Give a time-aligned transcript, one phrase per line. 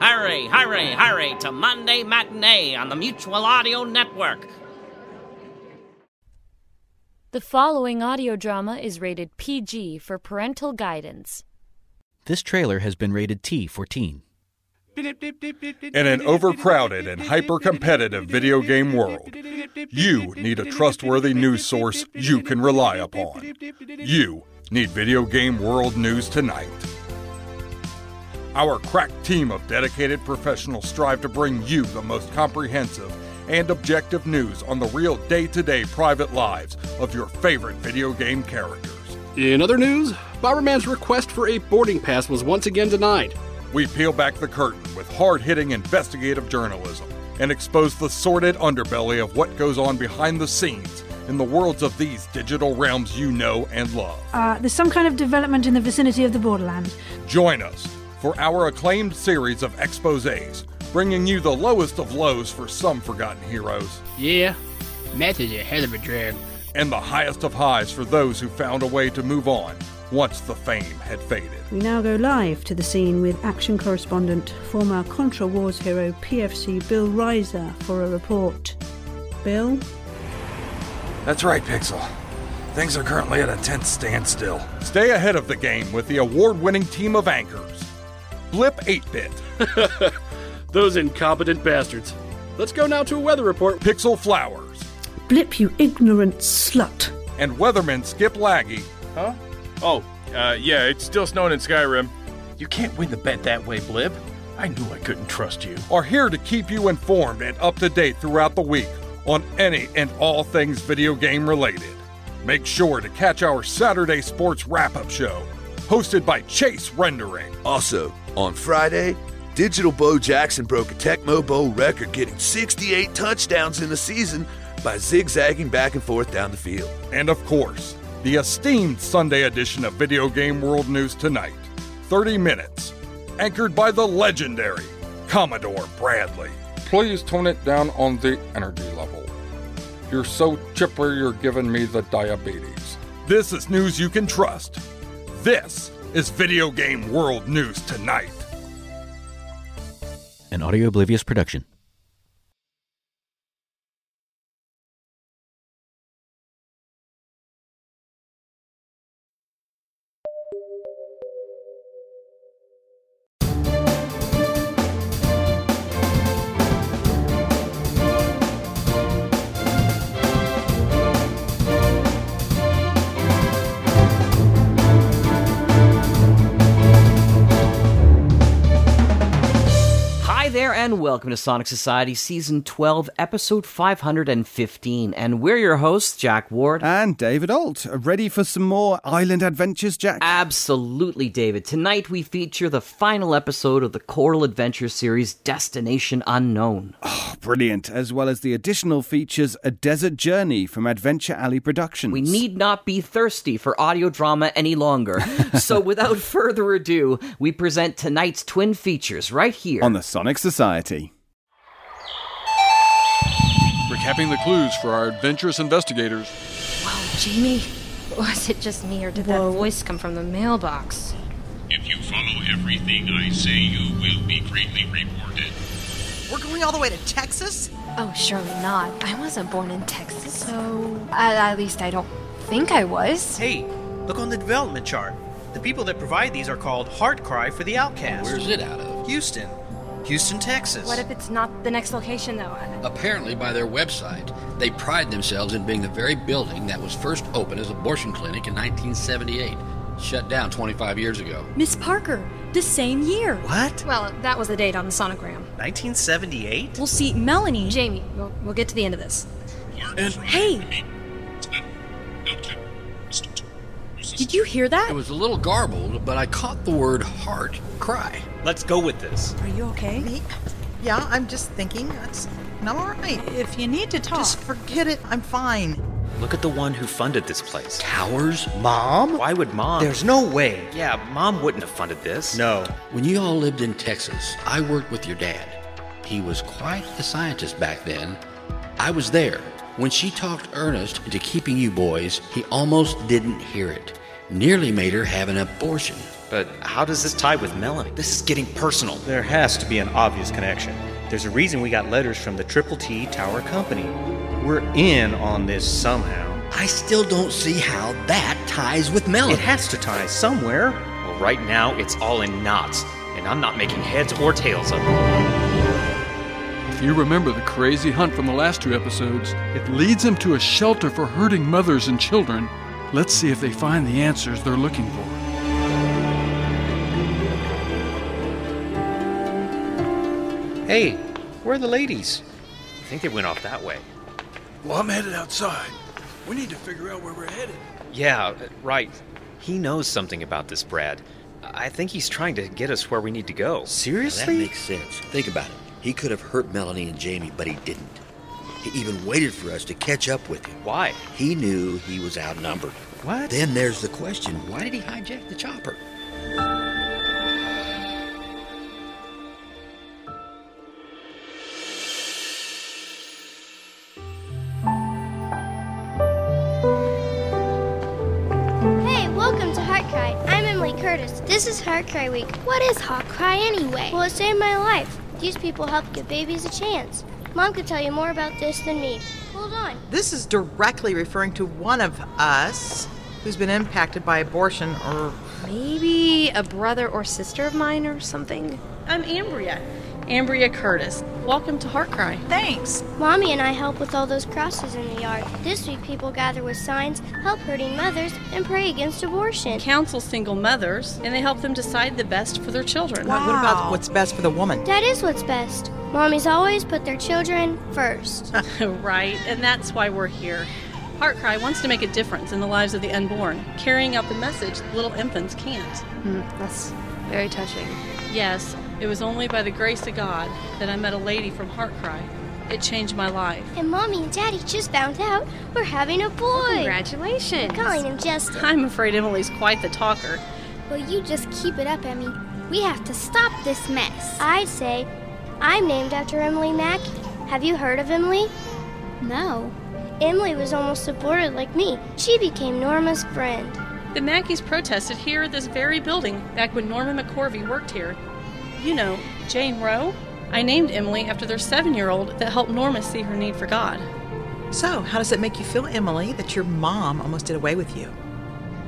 [0.00, 4.46] Hurry, hurry, hurry to Monday Matinee on the Mutual Audio Network.
[7.30, 11.42] The following audio drama is rated PG for parental guidance.
[12.26, 14.22] This trailer has been rated T for teen.
[14.96, 19.34] In an overcrowded and hyper competitive video game world,
[19.90, 23.54] you need a trustworthy news source you can rely upon.
[23.98, 26.68] You need Video Game World News Tonight.
[28.56, 33.12] Our crack team of dedicated professionals strive to bring you the most comprehensive
[33.48, 38.12] and objective news on the real day to day private lives of your favorite video
[38.12, 38.92] game characters.
[39.36, 43.34] In other news, Bomberman's request for a boarding pass was once again denied.
[43.72, 47.08] We peel back the curtain with hard hitting investigative journalism
[47.40, 51.82] and expose the sordid underbelly of what goes on behind the scenes in the worlds
[51.82, 54.20] of these digital realms you know and love.
[54.32, 56.94] Uh, there's some kind of development in the vicinity of the borderland.
[57.26, 57.88] Join us
[58.24, 63.42] for our acclaimed series of exposes, bringing you the lowest of lows for some forgotten
[63.50, 64.54] heroes, Yeah,
[65.14, 66.34] Matt is a hell of a drag.
[66.74, 69.76] and the highest of highs for those who found a way to move on
[70.10, 71.50] once the fame had faded.
[71.70, 76.78] We now go live to the scene with action correspondent, former Contra Wars hero PFC
[76.88, 78.74] Bill Reiser for a report.
[79.44, 79.78] Bill?
[81.26, 82.02] That's right, Pixel.
[82.72, 84.66] Things are currently at a tense standstill.
[84.80, 87.83] Stay ahead of the game with the award winning team of anchors
[88.54, 89.32] Blip 8 Bit,
[90.72, 92.14] Those incompetent bastards.
[92.56, 93.80] Let's go now to a weather report.
[93.80, 94.80] Pixel Flowers,
[95.28, 97.10] Blip, you ignorant slut.
[97.40, 98.84] and Weatherman Skip Laggy.
[99.16, 99.34] Huh?
[99.82, 102.08] Oh, uh, yeah, it's still snowing in Skyrim.
[102.56, 104.12] You can't win the bet that way, Blip.
[104.56, 105.74] I knew I couldn't trust you.
[105.90, 108.86] are here to keep you informed and up to date throughout the week
[109.26, 111.82] on any and all things video game related.
[112.44, 115.44] Make sure to catch our Saturday sports wrap up show,
[115.86, 117.54] hosted by Chase Rendering.
[117.64, 119.16] Also, on Friday,
[119.54, 124.46] Digital Bo Jackson broke a Tecmo Bowl record, getting 68 touchdowns in the season
[124.82, 126.90] by zigzagging back and forth down the field.
[127.12, 131.54] And of course, the esteemed Sunday edition of Video Game World News Tonight
[132.04, 132.92] 30 minutes,
[133.38, 134.84] anchored by the legendary
[135.28, 136.50] Commodore Bradley.
[136.76, 139.24] Please tone it down on the energy level.
[140.10, 142.96] You're so chipper, you're giving me the diabetes.
[143.26, 144.78] This is news you can trust.
[145.44, 148.32] This is Video Game World News Tonight.
[150.50, 151.66] An Audio Oblivious production.
[181.04, 185.12] Welcome to Sonic Society Season 12, Episode 515.
[185.12, 186.82] And we're your hosts, Jack Ward.
[186.82, 187.84] And David Ault.
[187.90, 190.20] Ready for some more island adventures, Jack?
[190.22, 191.66] Absolutely, David.
[191.66, 196.96] Tonight we feature the final episode of the Coral Adventure series, Destination Unknown.
[197.02, 197.90] Oh, brilliant.
[197.90, 202.14] As well as the additional features A Desert Journey from Adventure Alley Productions.
[202.14, 205.20] We need not be thirsty for audio drama any longer.
[205.58, 209.84] so without further ado, we present tonight's twin features right here.
[209.84, 210.93] on the Sonic Society.
[214.04, 216.30] Recapping the clues for our adventurous investigators.
[216.84, 217.62] Wow, Jamie.
[218.18, 221.14] Was it just me, or did that voice come from the mailbox?
[221.70, 225.50] If you follow everything I say, you will be greatly rewarded.
[226.30, 227.70] We're going all the way to Texas?
[227.96, 228.92] Oh, surely not.
[229.02, 231.00] I wasn't born in Texas, so.
[231.10, 232.08] At, at least I don't
[232.40, 233.38] think I was.
[233.38, 233.64] Hey,
[234.06, 235.14] look on the development chart.
[235.54, 238.24] The people that provide these are called Heart Cry for the Outcast.
[238.24, 239.06] Where's it out of?
[239.06, 239.48] Houston.
[240.04, 240.86] Houston, Texas.
[240.86, 242.56] What if it's not the next location, though?
[242.82, 247.24] Apparently, by their website, they pride themselves in being the very building that was first
[247.34, 249.56] opened as an abortion clinic in 1978,
[249.98, 251.44] shut down 25 years ago.
[251.56, 252.22] Miss Parker,
[252.52, 253.36] the same year.
[253.36, 253.84] What?
[253.86, 255.40] Well, that was the date on the sonogram.
[255.56, 256.76] 1978?
[256.76, 257.70] We'll see, Melanie.
[257.70, 259.26] Jamie, we'll, we'll get to the end of this.
[259.96, 260.84] And hey,
[264.16, 264.90] Did you hear that?
[264.90, 268.20] It was a little garbled, but I caught the word heart cry.
[268.44, 269.34] Let's go with this.
[269.40, 270.00] Are you okay?
[270.00, 270.20] Me?
[270.82, 271.88] Yeah, I'm just thinking.
[271.88, 272.28] That's
[272.60, 273.18] not all right.
[273.32, 274.18] If you need to talk.
[274.18, 275.00] Just forget it.
[275.06, 275.82] I'm fine.
[276.20, 277.78] Look at the one who funded this place.
[277.80, 278.46] Towers?
[278.60, 279.16] Mom?
[279.16, 279.82] Why would mom?
[279.82, 280.68] There's no way.
[280.74, 282.36] Yeah, mom wouldn't have funded this.
[282.36, 282.66] No.
[282.92, 285.48] When you all lived in Texas, I worked with your dad.
[286.04, 288.14] He was quite the scientist back then.
[288.78, 289.40] I was there.
[289.76, 293.98] When she talked Ernest into keeping you boys, he almost didn't hear it.
[294.28, 295.96] Nearly made her have an abortion.
[296.34, 297.92] But how does this tie with Melanie?
[297.94, 298.96] This is getting personal.
[299.06, 300.74] There has to be an obvious connection.
[301.08, 303.84] There's a reason we got letters from the Triple T Tower Company.
[304.44, 306.42] We're in on this somehow.
[306.50, 309.34] I still don't see how that ties with Melanie.
[309.34, 310.72] It has to tie somewhere.
[310.72, 312.82] Well, right now it's all in knots,
[313.14, 316.74] and I'm not making heads or tails of it.
[316.74, 320.34] If you remember the crazy hunt from the last two episodes, it leads them to
[320.34, 322.48] a shelter for hurting mothers and children.
[322.92, 325.23] Let's see if they find the answers they're looking for.
[330.74, 330.96] Hey,
[331.44, 332.20] where are the ladies?
[332.80, 333.78] I think they went off that way.
[334.64, 335.70] Well, I'm headed outside.
[336.28, 337.54] We need to figure out where we're headed.
[337.92, 338.90] Yeah, uh, right.
[339.38, 341.00] He knows something about this, Brad.
[341.44, 343.64] I think he's trying to get us where we need to go.
[343.66, 344.34] Seriously?
[344.34, 344.98] That makes sense.
[345.12, 345.54] Think about it.
[345.80, 348.00] He could have hurt Melanie and Jamie, but he didn't.
[348.64, 350.56] He even waited for us to catch up with him.
[350.64, 350.88] Why?
[351.14, 352.72] He knew he was outnumbered.
[353.04, 353.30] What?
[353.30, 355.76] Then there's the question why did he hijack the chopper?
[371.34, 372.32] This is Heart Cry Week.
[372.44, 373.90] What is Heart Cry anyway?
[373.92, 375.00] Well, it saved my life.
[375.18, 377.02] These people help give babies a chance.
[377.34, 379.00] Mom could tell you more about this than me.
[379.32, 379.76] Hold on.
[379.90, 382.86] This is directly referring to one of us
[383.24, 385.12] who's been impacted by abortion or.
[385.48, 388.56] Maybe a brother or sister of mine or something?
[388.86, 389.60] I'm Ambria.
[390.08, 391.02] Ambria Curtis.
[391.24, 392.16] Welcome to Heart Cry.
[392.28, 392.84] Thanks.
[392.98, 395.24] Mommy and I help with all those crosses in the yard.
[395.42, 399.58] This week, people gather with signs, help hurting mothers, and pray against abortion.
[399.58, 403.08] Counsel single mothers, and they help them decide the best for their children.
[403.08, 404.62] What, what about what's best for the woman?
[404.64, 405.72] That is what's best.
[405.92, 408.34] Mommies always put their children first.
[408.60, 410.46] right, and that's why we're here.
[410.98, 414.06] Heart Cry wants to make a difference in the lives of the unborn, carrying out
[414.10, 415.78] the message little infants can't.
[416.02, 416.72] Hmm, that's
[417.08, 417.66] very touching.
[418.12, 421.48] Yes, it was only by the grace of God that I met a lady from
[421.48, 422.02] Heart Cry.
[422.50, 423.44] It changed my life.
[423.56, 426.56] And Mommy and Daddy just found out we're having a boy.
[426.56, 427.56] Congratulations.
[427.56, 428.44] We're calling him Justin.
[428.44, 430.20] I'm afraid Emily's quite the talker.
[430.68, 432.08] Well, you just keep it up, Emmy.
[432.50, 434.18] We have to stop this mess.
[434.20, 434.86] I'd say
[435.40, 436.80] I'm named after Emily Mack.
[437.28, 438.26] Have you heard of Emily?
[439.00, 439.50] No.
[440.00, 441.78] Emily was almost aborted like me.
[441.96, 443.50] She became Norma's friend.
[443.94, 447.94] The Mackeys protested here at this very building back when Norma McCorvey worked here.
[448.64, 448.98] You know,
[449.28, 449.94] Jane Roe?
[450.32, 453.46] I named Emily after their seven year old that helped Norma see her need for
[453.46, 453.78] God.
[454.50, 457.76] So, how does it make you feel, Emily, that your mom almost did away with
[457.76, 457.88] you?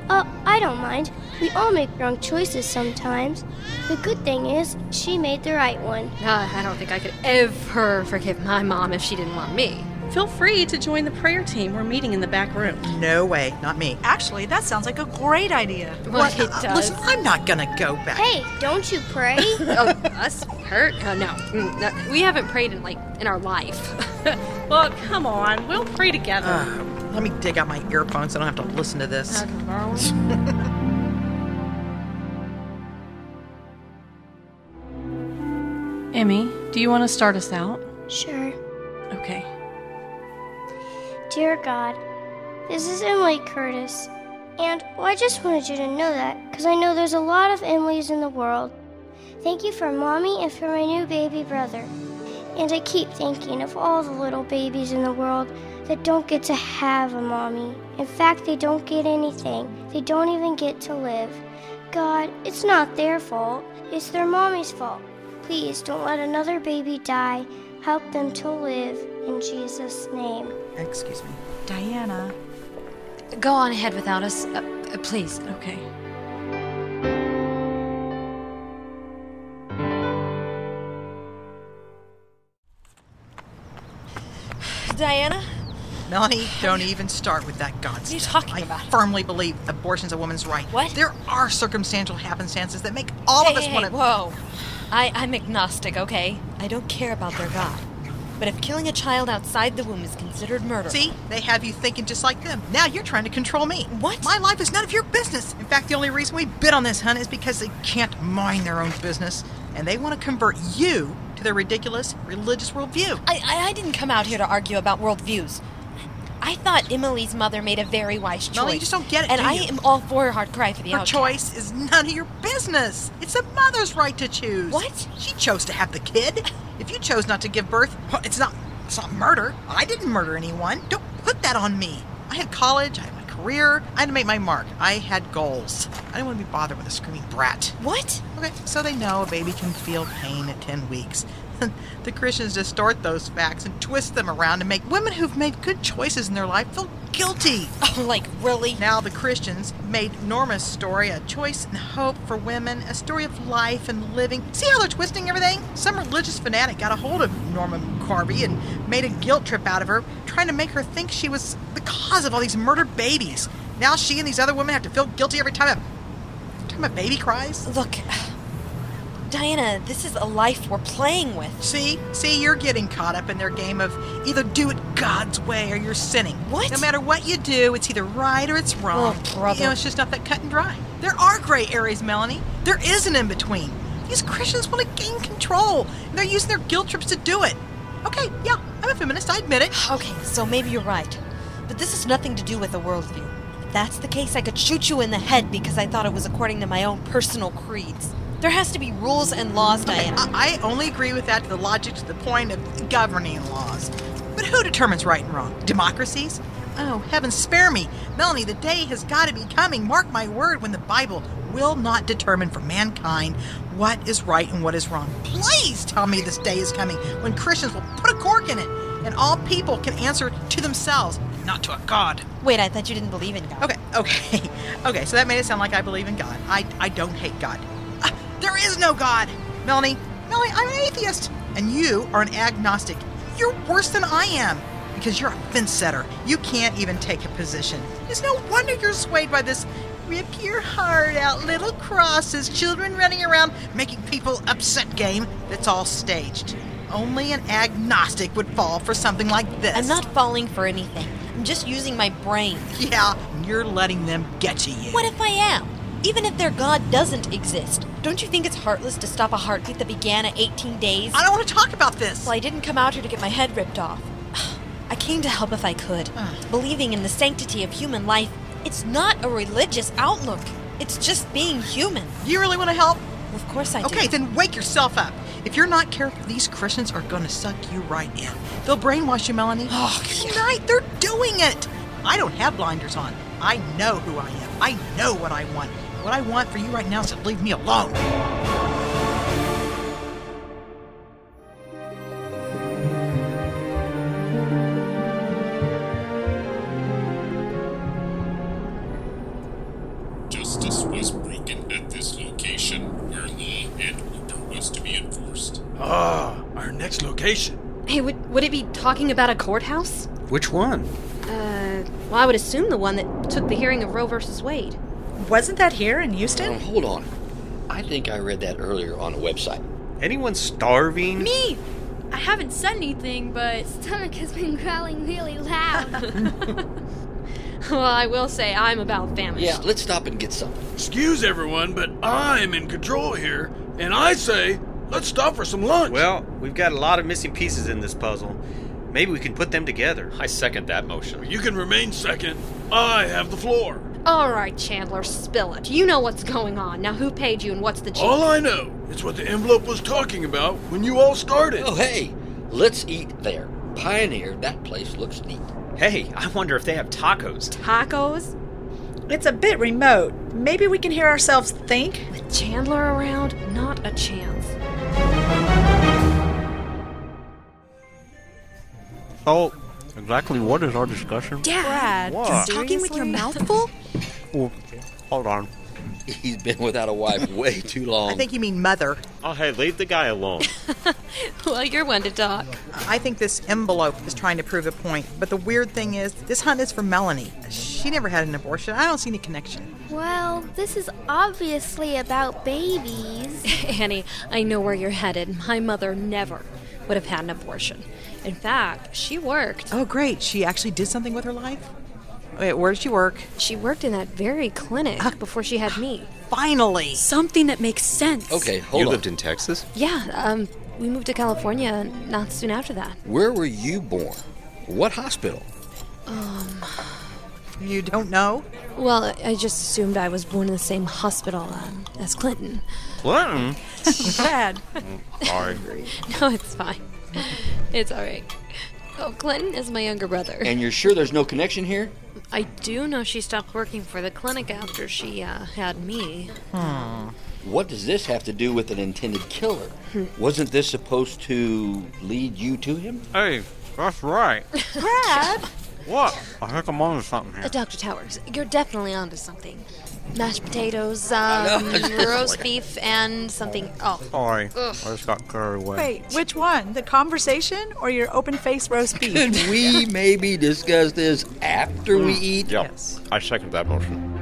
[0.09, 1.11] Oh, I don't mind.
[1.41, 3.43] We all make wrong choices sometimes.
[3.89, 6.07] The good thing is, she made the right one.
[6.23, 9.83] Uh, I don't think I could ever forgive my mom if she didn't want me.
[10.11, 11.73] Feel free to join the prayer team.
[11.73, 12.79] We're meeting in the back room.
[12.99, 13.97] No way, not me.
[14.03, 15.93] Actually, that sounds like a great idea.
[16.09, 16.39] What?
[16.39, 18.17] Uh, Listen, I'm not gonna go back.
[18.17, 19.37] Hey, don't you pray?
[19.59, 20.93] oh, us hurt?
[21.05, 21.27] Uh, no.
[21.27, 22.11] Mm, no.
[22.11, 24.25] We haven't prayed in like in our life.
[24.69, 25.67] well, come on.
[25.67, 26.47] We'll pray together.
[26.47, 26.83] Uh,
[27.13, 29.41] let me dig out my earphones so I don't have to listen to this.
[36.13, 37.79] Emmy, do you want to start us out?
[38.07, 38.53] Sure.
[39.11, 39.45] Okay.
[41.29, 41.97] Dear God,
[42.69, 44.07] this is Emily Curtis.
[44.59, 47.51] And well, I just wanted you to know that because I know there's a lot
[47.51, 48.71] of Emilys in the world.
[49.43, 51.83] Thank you for mommy and for my new baby brother.
[52.55, 55.49] And I keep thinking of all the little babies in the world
[55.87, 57.75] that don't get to have a mommy.
[57.97, 61.29] In fact, they don't get anything, they don't even get to live.
[61.91, 65.01] God, it's not their fault, it's their mommy's fault.
[65.43, 67.45] Please don't let another baby die.
[67.81, 70.51] Help them to live in Jesus' name.
[70.75, 71.29] Excuse me.
[71.65, 72.33] Diana.
[73.39, 74.61] Go on ahead without us, uh,
[74.93, 75.39] uh, please.
[75.39, 75.79] Okay.
[84.95, 85.43] Diana?
[86.09, 88.45] Melanie, don't even start with that God What are you stuff.
[88.45, 88.81] talking I about?
[88.89, 90.65] firmly believe abortion's a woman's right.
[90.67, 90.91] What?
[90.91, 93.97] There are circumstantial happenstances that make all hey, of us hey, want hey, to.
[93.97, 94.33] Whoa.
[94.91, 96.39] I, I'm agnostic, okay?
[96.59, 97.77] I don't care about their God.
[98.39, 100.89] But if killing a child outside the womb is considered murder.
[100.89, 102.61] See, they have you thinking just like them.
[102.71, 103.85] Now you're trying to control me.
[103.99, 104.23] What?
[104.23, 105.53] My life is none of your business.
[105.53, 108.65] In fact, the only reason we bid on this hunt is because they can't mind
[108.65, 109.43] their own business,
[109.75, 113.19] and they want to convert you to their ridiculous religious worldview.
[113.27, 115.61] I, I, I didn't come out here to argue about worldviews.
[116.47, 118.55] I thought Emily's mother made a very wise choice.
[118.55, 119.63] Melanie, you just don't get it, And I you?
[119.67, 121.11] am all for a Heart Cry for the Her outcast.
[121.11, 123.11] choice is none of your business.
[123.19, 124.71] It's a mother's right to choose.
[124.71, 125.09] What?
[125.19, 126.49] She chose to have the kid.
[126.79, 129.53] If you chose not to give birth, it's not it's not murder.
[129.67, 130.81] I didn't murder anyone.
[130.87, 131.99] Don't put that on me.
[132.29, 134.67] I had college, I had my career, I had to make my mark.
[134.79, 135.89] I had goals.
[136.09, 137.73] I didn't want to be bothered with a screaming brat.
[137.81, 138.21] What?
[138.37, 141.25] Okay, so they know a baby can feel pain at 10 weeks.
[142.03, 145.81] the Christians distort those facts and twist them around to make women who've made good
[145.81, 147.67] choices in their life feel guilty.
[147.99, 148.75] Oh, like, really?
[148.75, 153.47] Now the Christians made Norma's story a choice and hope for women, a story of
[153.47, 154.43] life and living.
[154.51, 155.59] See how they're twisting everything?
[155.73, 159.81] Some religious fanatic got a hold of Norma McCorvey and made a guilt trip out
[159.81, 162.95] of her, trying to make her think she was the cause of all these murdered
[162.95, 163.49] babies.
[163.79, 165.96] Now she and these other women have to feel guilty every time a,
[166.77, 167.75] time a baby cries.
[167.75, 167.97] Look,
[169.29, 171.63] Diana, this is a life we're playing with.
[171.63, 171.99] See?
[172.13, 173.93] See, you're getting caught up in their game of
[174.27, 176.35] either do it God's way or you're sinning.
[176.49, 176.71] What?
[176.71, 179.15] No matter what you do, it's either right or it's oh, wrong.
[179.17, 179.59] Oh, brother.
[179.59, 180.77] You know, it's just not that cut and dry.
[181.01, 182.41] There are gray areas, Melanie.
[182.63, 183.71] There is an in between.
[184.07, 187.55] These Christians want to gain control, and they're using their guilt trips to do it.
[188.05, 189.91] Okay, yeah, I'm a feminist, I admit it.
[189.91, 191.19] Okay, so maybe you're right.
[191.67, 193.26] But this has nothing to do with a worldview.
[193.67, 196.13] If that's the case, I could shoot you in the head because I thought it
[196.13, 198.13] was according to my own personal creeds.
[198.39, 200.15] There has to be rules and laws, Diana.
[200.17, 203.89] I, I only agree with that to the logic to the point of governing laws.
[204.37, 205.53] But who determines right and wrong?
[205.65, 206.39] Democracies?
[206.77, 207.89] Oh, heaven spare me.
[208.17, 211.21] Melanie, the day has got to be coming, mark my word, when the Bible
[211.51, 213.35] will not determine for mankind
[213.75, 215.13] what is right and what is wrong.
[215.25, 218.86] Please tell me this day is coming when Christians will put a cork in it
[219.07, 222.21] and all people can answer to themselves, not to a God.
[222.43, 223.63] Wait, I thought you didn't believe in God.
[223.63, 224.49] Okay, okay,
[224.85, 226.37] okay, so that made it sound like I believe in God.
[226.47, 227.57] I, I don't hate God.
[228.03, 229.29] Ah, there is no God!
[229.65, 229.97] Melanie,
[230.29, 232.97] Melanie, I'm an atheist, and you are an agnostic.
[233.37, 234.59] You're worse than I am
[234.93, 236.05] because you're a fence setter.
[236.25, 237.81] You can't even take a position.
[238.09, 239.65] It's no wonder you're swayed by this
[240.07, 245.85] rip your heart out little crosses, children running around making people upset game that's all
[245.85, 246.57] staged.
[246.91, 249.75] Only an agnostic would fall for something like this.
[249.75, 251.07] I'm not falling for anything.
[251.35, 252.57] I'm just using my brain.
[252.79, 254.91] Yeah, and you're letting them get to you.
[254.91, 255.67] What if I am?
[256.03, 259.79] Even if their God doesn't exist, don't you think it's heartless to stop a heartbeat
[259.79, 261.11] that began at 18 days?
[261.13, 262.25] I don't want to talk about this.
[262.25, 264.01] Well, I didn't come out here to get my head ripped off.
[264.89, 266.09] I came to help if I could.
[266.49, 268.29] Believing in the sanctity of human life,
[268.63, 270.39] it's not a religious outlook.
[270.79, 272.05] It's just being human.
[272.25, 272.97] You really want to help?
[273.37, 273.85] Of course I do.
[273.85, 275.13] Okay, then wake yourself up.
[275.45, 278.33] If you're not careful, these Christians are going to suck you right in.
[278.65, 279.67] They'll brainwash you, Melanie.
[279.69, 280.03] Oh,
[280.35, 281.67] right, they're doing it.
[282.03, 283.13] I don't have blinders on.
[283.39, 284.49] I know who I am.
[284.59, 285.69] I know what I want.
[286.03, 287.93] What I want for you right now is to leave me alone.
[308.77, 310.05] Talking about a courthouse?
[310.29, 310.83] Which one?
[311.23, 314.77] Uh, well, I would assume the one that took the hearing of Roe versus Wade.
[315.29, 316.53] Wasn't that here in Houston?
[316.53, 317.03] Oh, hold on.
[317.69, 319.63] I think I read that earlier on a website.
[320.01, 321.23] Anyone starving?
[321.23, 321.57] Me!
[322.11, 323.65] I haven't said anything, but.
[323.65, 325.91] Stomach has been growling really loud.
[327.71, 329.43] well, I will say I'm about famished.
[329.43, 330.63] Yeah, let's stop and get something.
[330.73, 335.91] Excuse everyone, but I'm in control here, and I say let's stop for some lunch.
[335.91, 338.35] Well, we've got a lot of missing pieces in this puzzle.
[338.91, 340.11] Maybe we can put them together.
[340.19, 341.29] I second that motion.
[341.29, 342.39] You can remain second.
[342.71, 343.81] I have the floor.
[344.05, 345.69] All right, Chandler, spill it.
[345.69, 346.81] You know what's going on.
[346.81, 348.23] Now, who paid you and what's the All?
[348.23, 351.63] I know is what the envelope was talking about when you all started.
[351.65, 352.13] Oh, hey,
[352.49, 353.49] let's eat there.
[353.75, 355.41] Pioneer, that place looks neat.
[355.77, 357.49] Hey, I wonder if they have tacos.
[357.49, 358.35] Tacos?
[359.11, 360.13] It's a bit remote.
[360.33, 362.05] Maybe we can hear ourselves think.
[362.11, 364.45] With Chandler around, not a chance.
[369.27, 369.51] Oh,
[369.97, 371.41] exactly what is our discussion?
[371.41, 372.47] Dad, What?
[372.47, 373.69] you're talking with your mouth full?
[374.33, 374.51] Oh,
[375.09, 375.47] hold on.
[376.05, 378.11] He's been without a wife way too long.
[378.11, 378.95] I think you mean mother.
[379.25, 380.41] Oh, hey, leave the guy alone.
[381.45, 382.45] well, you're one to talk.
[382.87, 386.13] I think this envelope is trying to prove a point, but the weird thing is,
[386.13, 387.31] this hunt is for Melanie.
[387.49, 388.73] She never had an abortion.
[388.75, 389.75] I don't see any connection.
[389.89, 393.65] well, this is obviously about babies.
[393.81, 395.37] Annie, I know where you're headed.
[395.47, 396.43] My mother never
[396.87, 397.83] would have had an abortion.
[398.25, 399.73] In fact, she worked.
[399.73, 400.21] Oh, great.
[400.21, 401.65] She actually did something with her life?
[402.39, 403.15] Wait, where did she work?
[403.37, 406.03] She worked in that very clinic before she had me.
[406.29, 406.93] Finally!
[406.95, 408.31] Something that makes sense.
[408.31, 408.91] Okay, hold you on.
[408.91, 409.65] lived in Texas?
[409.73, 410.47] Yeah, um,
[410.77, 412.95] we moved to California not soon after that.
[413.05, 414.15] Where were you born?
[414.67, 415.41] What hospital?
[416.05, 416.63] Um,
[417.61, 418.43] You don't know?
[418.77, 422.61] well, I just assumed I was born in the same hospital um, as Clinton.
[422.99, 423.55] Clinton?
[424.17, 424.61] Brad.
[425.23, 425.57] Sorry.
[426.21, 426.81] no, it's fine.
[427.73, 428.23] It's all right.
[428.97, 430.41] Oh, Clinton is my younger brother.
[430.43, 431.91] And you're sure there's no connection here?
[432.31, 436.29] I do know she stopped working for the clinic after she uh, had me.
[436.53, 437.09] Hmm.
[437.43, 439.69] What does this have to do with an intended killer?
[439.91, 440.05] Hmm.
[440.17, 443.01] Wasn't this supposed to lead you to him?
[443.13, 443.43] Hey,
[443.75, 444.43] that's right.
[444.73, 445.41] Brad!
[445.85, 446.17] What?
[446.41, 447.49] I think I'm onto something Uh, here.
[447.49, 447.77] Dr.
[447.77, 449.63] Towers, you're definitely onto something.
[450.15, 453.71] Mashed potatoes, um, know, it's just roast beef, and something.
[453.81, 454.75] Oh, Sorry, Ugh.
[454.85, 455.77] I just got carried away.
[455.77, 456.73] Wait, which one?
[456.73, 459.13] The conversation or your open faced roast beef?
[459.13, 462.49] Could we maybe discuss this after we eat?
[462.49, 462.69] Yeah,
[463.11, 464.17] I second that motion.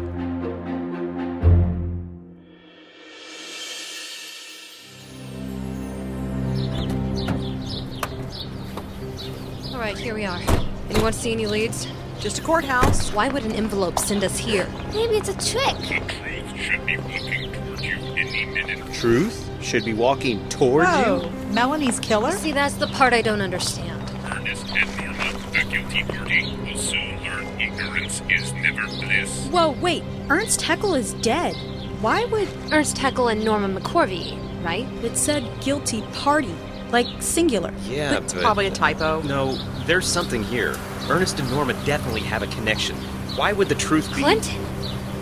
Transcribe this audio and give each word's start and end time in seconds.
all 9.76 9.82
right, 9.82 9.98
here 9.98 10.14
we 10.14 10.26
are. 10.26 10.42
Anyone 10.90 11.12
see 11.12 11.34
any 11.34 11.48
leads? 11.48 11.86
Just 12.26 12.40
a 12.40 12.42
courthouse. 12.42 13.14
Why 13.14 13.28
would 13.28 13.46
an 13.46 13.52
envelope 13.52 14.00
send 14.00 14.24
us 14.24 14.36
here? 14.36 14.68
Maybe 14.92 15.14
it's 15.14 15.30
a 15.30 15.38
trick. 15.38 15.78
Truth 16.04 16.18
should 16.52 16.84
be 16.84 17.14
walking 17.14 17.30
toward 17.70 17.78
you 17.84 18.02
any 18.18 18.46
minute. 18.48 18.94
Truth 18.96 19.48
should 19.62 19.86
be 19.86 19.94
walking 19.94 20.50
towards 20.50 20.90
Whoa, 20.90 21.22
you. 21.22 21.54
Melanie's 21.54 22.00
killer? 22.00 22.32
See, 22.32 22.52
that's 22.52 22.74
the 22.74 22.88
part 22.88 23.14
I 23.14 23.22
don't 23.22 23.42
understand. 23.42 24.02
Ernest 24.26 24.66
and 24.76 24.98
Norma, 24.98 25.34
the 25.52 25.66
guilty 25.70 26.04
party, 26.04 26.58
will 26.66 26.78
soon 26.80 27.24
learn 27.24 27.62
ignorance 27.62 28.24
is 28.32 28.54
never 28.54 28.88
bliss. 28.88 29.46
Whoa, 29.50 29.74
wait. 29.74 30.04
Ernst 30.28 30.62
Haeckel 30.64 30.96
is 30.96 31.14
dead. 31.14 31.56
Why 32.02 32.26
would. 32.26 32.50
Ernst 32.72 32.98
Haeckel 32.98 33.32
and 33.32 33.46
Norma 33.46 33.80
McCorvey, 33.80 34.36
right? 34.66 34.88
It 35.04 35.16
said 35.16 35.48
guilty 35.62 36.02
party, 36.14 36.56
like 36.96 37.22
singular. 37.22 37.74
Yeah, 37.90 38.18
It's 38.20 38.34
but 38.34 38.42
probably 38.42 38.68
a 38.68 38.72
typo. 38.72 39.22
no, 39.24 39.56
there's 39.86 40.08
something 40.08 40.42
here. 40.44 40.76
Ernest 41.10 41.38
and 41.40 41.50
Norma 41.52 41.74
definitely 41.86 42.22
have 42.22 42.42
a 42.42 42.48
connection. 42.48 42.96
Why 43.36 43.52
would 43.52 43.68
the 43.68 43.76
truth 43.76 44.08
be? 44.16 44.22
Clinton? 44.22 44.64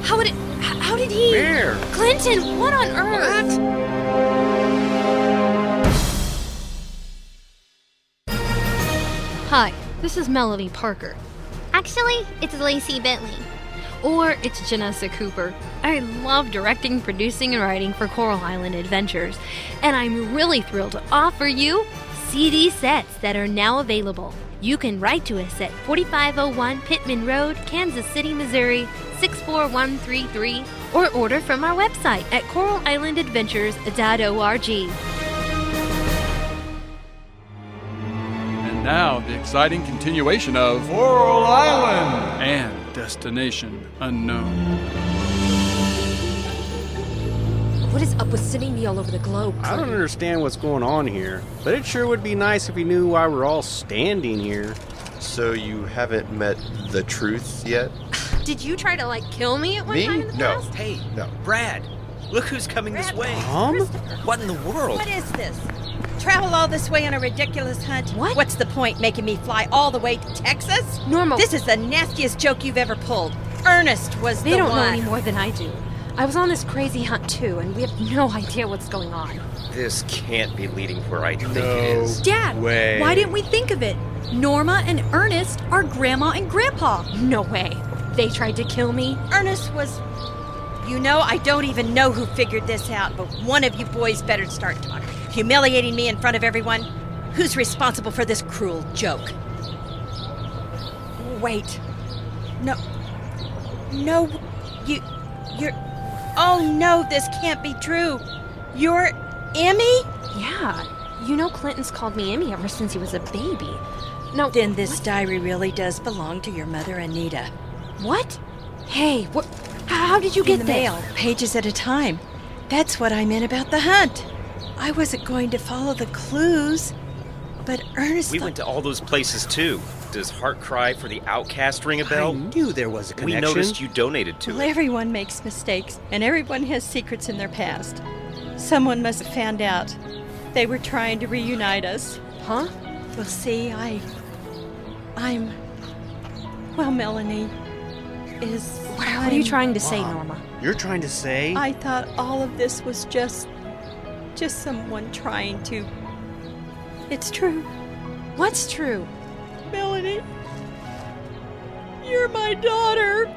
How 0.03 0.17
would 0.17 0.27
it. 0.27 0.35
How 0.61 0.95
did 0.95 1.09
he. 1.11 1.31
Where? 1.31 1.75
Clinton, 1.93 2.59
what 2.59 2.73
on 2.73 2.87
earth? 2.89 3.57
What? 3.57 4.73
Hi, 9.49 9.73
this 10.01 10.15
is 10.17 10.29
Melanie 10.29 10.69
Parker. 10.69 11.15
Actually, 11.73 12.25
it's 12.41 12.57
Lacey 12.59 12.99
Bentley. 12.99 13.33
Or 14.03 14.31
it's 14.43 14.59
Janessa 14.61 15.11
Cooper. 15.13 15.53
I 15.81 15.99
love 15.99 16.51
directing, 16.51 16.99
producing, 16.99 17.55
and 17.55 17.63
writing 17.63 17.93
for 17.93 18.07
Coral 18.07 18.39
Island 18.39 18.75
Adventures, 18.75 19.39
and 19.81 19.95
I'm 19.95 20.35
really 20.35 20.61
thrilled 20.61 20.91
to 20.91 21.01
offer 21.11 21.47
you 21.47 21.85
CD 22.27 22.69
sets 22.69 23.15
that 23.17 23.35
are 23.35 23.47
now 23.47 23.79
available. 23.79 24.33
You 24.59 24.77
can 24.77 24.99
write 24.99 25.25
to 25.25 25.41
us 25.41 25.59
at 25.61 25.71
4501 25.71 26.81
Pittman 26.81 27.25
Road, 27.25 27.55
Kansas 27.65 28.05
City, 28.07 28.33
Missouri 28.33 28.87
64133, 29.19 30.65
or 30.93 31.07
order 31.09 31.39
from 31.39 31.63
our 31.63 31.75
website 31.75 32.25
at 32.33 32.43
coralislandadventures.org. 32.43 34.69
And 38.65 38.83
now, 38.83 39.19
the 39.19 39.39
exciting 39.39 39.85
continuation 39.85 40.57
of 40.57 40.85
Coral 40.87 41.45
Island 41.45 42.41
and 42.41 42.82
Destination 42.93 43.89
Unknown. 44.01 44.53
What 47.91 48.01
is 48.01 48.13
up 48.15 48.27
with 48.27 48.39
sending 48.41 48.75
me 48.75 48.85
all 48.85 48.99
over 48.99 49.09
the 49.09 49.19
globe? 49.19 49.55
I 49.63 49.75
don't 49.75 49.89
understand 49.89 50.41
what's 50.41 50.55
going 50.57 50.83
on 50.83 51.07
here, 51.07 51.43
but 51.63 51.73
it 51.73 51.85
sure 51.85 52.05
would 52.07 52.21
be 52.23 52.35
nice 52.35 52.69
if 52.69 52.75
we 52.75 52.83
knew 52.83 53.07
why 53.07 53.27
we're 53.27 53.45
all 53.45 53.61
standing 53.63 54.39
here. 54.39 54.75
So 55.19 55.53
you 55.53 55.85
haven't 55.85 56.31
met 56.31 56.57
the 56.91 57.03
truth 57.03 57.65
yet? 57.65 57.89
Did 58.45 58.61
you 58.61 58.75
try 58.75 58.95
to 58.95 59.07
like 59.07 59.23
kill 59.31 59.57
me 59.57 59.77
at 59.77 59.85
one 59.87 59.95
Me? 59.95 60.05
time 60.05 60.21
in 60.21 60.27
the 60.27 60.33
No. 60.37 60.55
past? 60.55 60.75
Hey, 60.75 60.99
No. 61.15 61.27
Brad, 61.43 61.83
look 62.31 62.45
who's 62.45 62.67
coming 62.67 62.93
this 62.93 63.11
way. 63.13 63.33
Tom? 63.41 63.79
What 64.25 64.39
in 64.39 64.47
the 64.47 64.53
world? 64.69 64.99
What 64.99 65.07
is 65.07 65.29
this? 65.31 65.59
Travel 66.23 66.55
all 66.55 66.69
this 66.69 66.89
way 66.89 67.05
on 67.05 67.13
a 67.13 67.19
ridiculous 67.19 67.83
hunt? 67.83 68.11
What? 68.11 68.37
What's 68.37 68.55
the 68.55 68.65
point 68.67 69.01
making 69.01 69.25
me 69.25 69.35
fly 69.35 69.67
all 69.73 69.91
the 69.91 69.99
way 69.99 70.15
to 70.15 70.33
Texas? 70.33 71.01
Normal. 71.05 71.37
This 71.37 71.51
is 71.53 71.65
the 71.65 71.75
nastiest 71.75 72.39
joke 72.39 72.63
you've 72.63 72.77
ever 72.77 72.95
pulled. 72.95 73.35
Ernest 73.65 74.17
was 74.21 74.41
They 74.41 74.51
the 74.51 74.57
don't 74.57 74.69
know 74.69 74.83
any 74.83 75.01
more 75.01 75.19
than 75.19 75.35
I 75.35 75.51
do. 75.51 75.69
I 76.15 76.25
was 76.25 76.37
on 76.37 76.47
this 76.47 76.63
crazy 76.63 77.03
hunt 77.03 77.29
too, 77.29 77.59
and 77.59 77.75
we 77.75 77.81
have 77.81 77.99
no 77.99 78.31
idea 78.31 78.65
what's 78.69 78.87
going 78.87 79.13
on. 79.13 79.37
This 79.73 80.05
can't 80.07 80.55
be 80.55 80.69
leading 80.69 81.01
where 81.09 81.25
I 81.25 81.35
think 81.35 81.57
it 81.57 81.57
is. 81.57 82.21
Dad, 82.21 82.61
way. 82.61 83.01
why 83.01 83.15
didn't 83.15 83.33
we 83.33 83.41
think 83.41 83.69
of 83.69 83.83
it? 83.83 83.97
Norma 84.31 84.81
and 84.85 85.01
Ernest 85.11 85.59
are 85.71 85.83
Grandma 85.83 86.29
and 86.29 86.49
Grandpa. 86.49 87.03
No 87.17 87.41
way. 87.41 87.75
They 88.13 88.29
tried 88.29 88.55
to 88.55 88.63
kill 88.63 88.93
me. 88.93 89.17
Ernest 89.33 89.73
was. 89.73 89.99
You 90.87 90.99
know, 90.99 91.19
I 91.19 91.37
don't 91.39 91.65
even 91.65 91.93
know 91.93 92.13
who 92.13 92.25
figured 92.27 92.65
this 92.65 92.89
out, 92.89 93.17
but 93.17 93.25
one 93.43 93.65
of 93.65 93.75
you 93.75 93.85
boys 93.87 94.21
better 94.21 94.45
start 94.45 94.81
talking. 94.81 95.09
Humiliating 95.33 95.95
me 95.95 96.07
in 96.09 96.17
front 96.19 96.35
of 96.35 96.43
everyone? 96.43 96.83
Who's 97.33 97.57
responsible 97.57 98.11
for 98.11 98.23
this 98.23 98.43
cruel 98.43 98.85
joke? 98.93 99.31
Wait. 101.41 101.79
No. 102.61 102.75
No. 103.91 104.29
You. 104.85 105.01
You're. 105.57 105.71
Oh 106.37 106.61
no, 106.77 107.03
this 107.09 107.27
can't 107.41 107.63
be 107.63 107.73
true. 107.81 108.19
You're 108.75 109.09
Emmy? 109.55 110.01
Yeah. 110.37 110.85
You 111.25 111.35
know 111.35 111.49
Clinton's 111.49 111.89
called 111.89 112.15
me 112.15 112.31
Emmy 112.31 112.53
ever 112.53 112.67
since 112.67 112.93
he 112.93 112.99
was 112.99 113.15
a 113.15 113.19
baby. 113.19 113.69
No. 114.35 114.51
Then 114.51 114.75
this 114.75 114.99
diary 114.99 115.39
really 115.39 115.71
does 115.71 115.99
belong 115.99 116.41
to 116.41 116.51
your 116.51 116.67
mother, 116.67 116.97
Anita. 116.97 117.45
What? 118.01 118.39
Hey, 118.85 119.23
what? 119.31 119.45
How, 119.87 120.05
how 120.05 120.19
did 120.19 120.35
you 120.35 120.43
In 120.43 120.47
get 120.47 120.57
the 120.59 120.65
this? 120.65 120.75
mail, 120.75 121.01
pages 121.15 121.55
at 121.55 121.65
a 121.65 121.71
time. 121.71 122.19
That's 122.69 122.99
what 122.99 123.11
I 123.11 123.25
meant 123.25 123.45
about 123.45 123.71
the 123.71 123.79
hunt. 123.79 124.25
I 124.77 124.91
wasn't 124.91 125.25
going 125.25 125.49
to 125.51 125.57
follow 125.57 125.93
the 125.93 126.05
clues, 126.07 126.93
but 127.65 127.81
Ernest. 127.95 128.31
We 128.31 128.39
thought- 128.39 128.43
went 128.45 128.55
to 128.57 128.65
all 128.65 128.81
those 128.81 128.99
places 128.99 129.45
too. 129.45 129.79
Does 130.11 130.29
Heart 130.29 130.59
Cry 130.61 130.93
for 130.93 131.07
the 131.07 131.21
Outcast 131.25 131.85
ring 131.85 132.01
a 132.01 132.05
bell? 132.05 132.31
I 132.31 132.33
knew 132.35 132.71
there 132.73 132.89
was 132.89 133.09
a 133.11 133.13
connection. 133.13 133.41
We 133.41 133.41
noticed 133.41 133.81
you 133.81 133.87
donated 133.87 134.39
to 134.41 134.51
Well, 134.51 134.61
it. 134.61 134.69
everyone 134.69 135.11
makes 135.11 135.43
mistakes, 135.43 135.99
and 136.11 136.23
everyone 136.23 136.63
has 136.63 136.83
secrets 136.83 137.29
in 137.29 137.37
their 137.37 137.47
past. 137.49 138.01
Someone 138.57 139.01
must 139.01 139.23
have 139.23 139.33
found 139.33 139.61
out. 139.61 139.95
They 140.53 140.67
were 140.67 140.77
trying 140.77 141.19
to 141.19 141.27
reunite 141.27 141.83
us. 141.85 142.19
Huh? 142.43 142.67
Well, 143.15 143.25
see, 143.25 143.71
I. 143.71 143.99
I'm. 145.17 145.51
Well, 146.77 146.91
Melanie 146.91 147.49
is. 148.41 148.77
What, 148.95 149.07
what 149.07 149.31
are 149.31 149.35
you 149.35 149.43
trying 149.43 149.73
to 149.73 149.79
say, 149.79 150.01
Norma? 150.01 150.39
You're 150.61 150.73
trying 150.75 151.01
to 151.01 151.09
say? 151.09 151.55
I 151.55 151.73
thought 151.73 152.07
all 152.19 152.43
of 152.43 152.55
this 152.57 152.83
was 152.83 153.05
just. 153.05 153.47
Just 154.35 154.63
someone 154.63 155.11
trying 155.11 155.61
to. 155.63 155.85
It's 157.09 157.29
true. 157.29 157.61
What's 158.35 158.71
true? 158.71 159.07
Melanie. 159.71 160.21
You're 162.03 162.27
my 162.29 162.53
daughter. 162.53 163.27